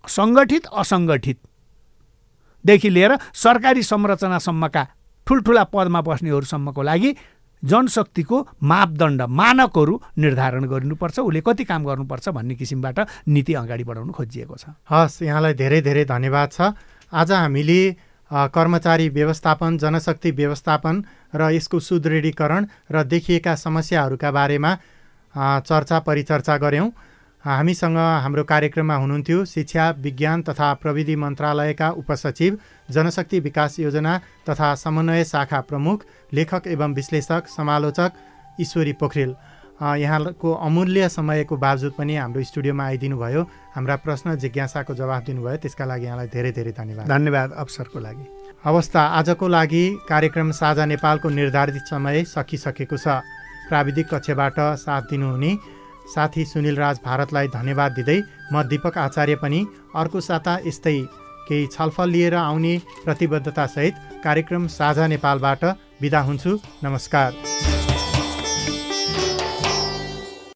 सङ्गठित 0.09 0.67
असङ्गठितदेखि 0.73 2.91
लिएर 2.91 3.17
सरकारी 3.35 3.83
संरचनासम्मका 3.83 4.87
ठुल्ठुला 5.27 5.65
पदमा 5.73 6.01
बस्नेहरूसम्मको 6.01 6.83
लागि 6.83 7.11
जनशक्तिको 7.63 8.37
मापदण्ड 8.61 9.23
मानकहरू 9.23 9.95
निर्धारण 10.19 10.65
गरिनुपर्छ। 10.67 11.19
उसले 11.21 11.41
कति 11.47 11.65
काम 11.65 11.85
गर्नुपर्छ 11.85 12.29
भन्ने 12.29 12.55
किसिमबाट 12.55 12.99
नीति 13.29 13.55
अगाडि 13.55 13.85
बढाउनु 13.85 14.13
खोजिएको 14.13 14.57
छ। 14.57 14.65
हस् 14.91 15.23
यहाँलाई 15.23 15.55
धेरै 15.55 15.81
धेरै 15.83 16.05
धन्यवाद 16.05 16.49
छ। 16.51 16.75
आज 17.13 17.31
हामीले 17.33 17.81
कर्मचारी 18.31 19.09
व्यवस्थापन 19.09 19.79
जनशक्ति 19.79 20.31
व्यवस्थापन 20.33 21.05
र 21.35 21.51
यसको 21.53 21.79
सुदृढीकरण 21.79 22.67
र 22.91 23.03
देखिएका 23.05 23.55
समस्याहरूका 23.55 24.31
बारेमा 24.31 24.71
चर्चा 25.63 25.99
परिचर्चा 26.01 26.57
गऱ्यौँ। 26.59 26.91
हामीसँग 27.45 27.97
हाम्रो 27.97 28.43
कार्यक्रममा 28.45 28.97
हुनुहुन्थ्यो 28.97 29.45
शिक्षा 29.45 29.89
विज्ञान 29.99 30.43
तथा 30.43 30.73
प्रविधि 30.75 31.17
मन्त्रालयका 31.17 31.89
उपसचिव 31.99 32.59
जनशक्ति 32.89 33.41
विकास 33.41 33.79
योजना 33.81 34.19
तथा 34.49 34.75
समन्वय 34.75 35.25
शाखा 35.25 35.61
प्रमुख 35.61 36.05
लेखक 36.33 36.67
एवं 36.67 36.95
विश्लेषक 36.95 37.49
समालोचक 37.57 38.13
ईश्वरी 38.61 38.93
पोखरेल। 39.01 39.35
यहाँको 39.99 40.53
अमूल्य 40.55 41.09
समयको 41.09 41.57
बावजुद 41.57 41.93
पनि 41.99 42.17
हाम्रो 42.17 42.43
स्टुडियोमा 42.45 42.85
आइदिनु 42.85 43.17
भयो 43.19 43.43
हाम्रा 43.75 43.97
प्रश्न 43.97 44.37
जिज्ञासाको 44.39 44.95
जवाफ 44.95 45.23
दिनुभयो। 45.27 45.57
त्यसका 45.57 45.85
लागि 45.85 46.05
यहाँलाई 46.07 46.27
धेरै 46.29 46.53
धेरै 46.53 46.73
धन्यवाद। 46.73 47.09
धन्यवाद 47.09 47.53
अवसरको 47.59 47.99
लागि। 47.99 48.25
अवस्था 48.65 49.03
आजको 49.19 49.49
लागि 49.49 49.85
कार्यक्रम 50.09 50.51
साझा 50.53 50.85
नेपालको 50.87 51.29
निर्धारित 51.31 51.83
समय 51.91 52.25
सकिसकेको 52.31 52.97
छ। 52.97 53.21
प्राविधिक 53.69 54.07
कक्षबाट 54.15 54.59
साथ 54.79 55.03
दिनुहुने 55.11 55.57
साथी 56.15 56.45
सुनिल 56.45 56.77
राज 56.77 56.99
भारतलाई 57.05 57.49
धन्यवाद 57.49 57.93
दिँदै 57.93 58.19
म 58.53 58.63
दिपक 58.69 58.99
आचार्य 58.99 59.37
पनि 59.43 59.61
अर्को 59.97 60.21
साता 60.21 60.59
यस्तै 60.67 60.99
केही 61.49 61.67
छलफल 61.73 62.09
लिएर 62.09 62.35
आउने 62.37 62.75
प्रतिबद्धतासहित 63.05 63.95
कार्यक्रम 64.25 64.67
साझा 64.77 65.07
नेपालबाट 65.07 65.65
बिदा 66.03 66.21
हुन्छु। 66.21 66.59
नमस्कार। 66.85 67.31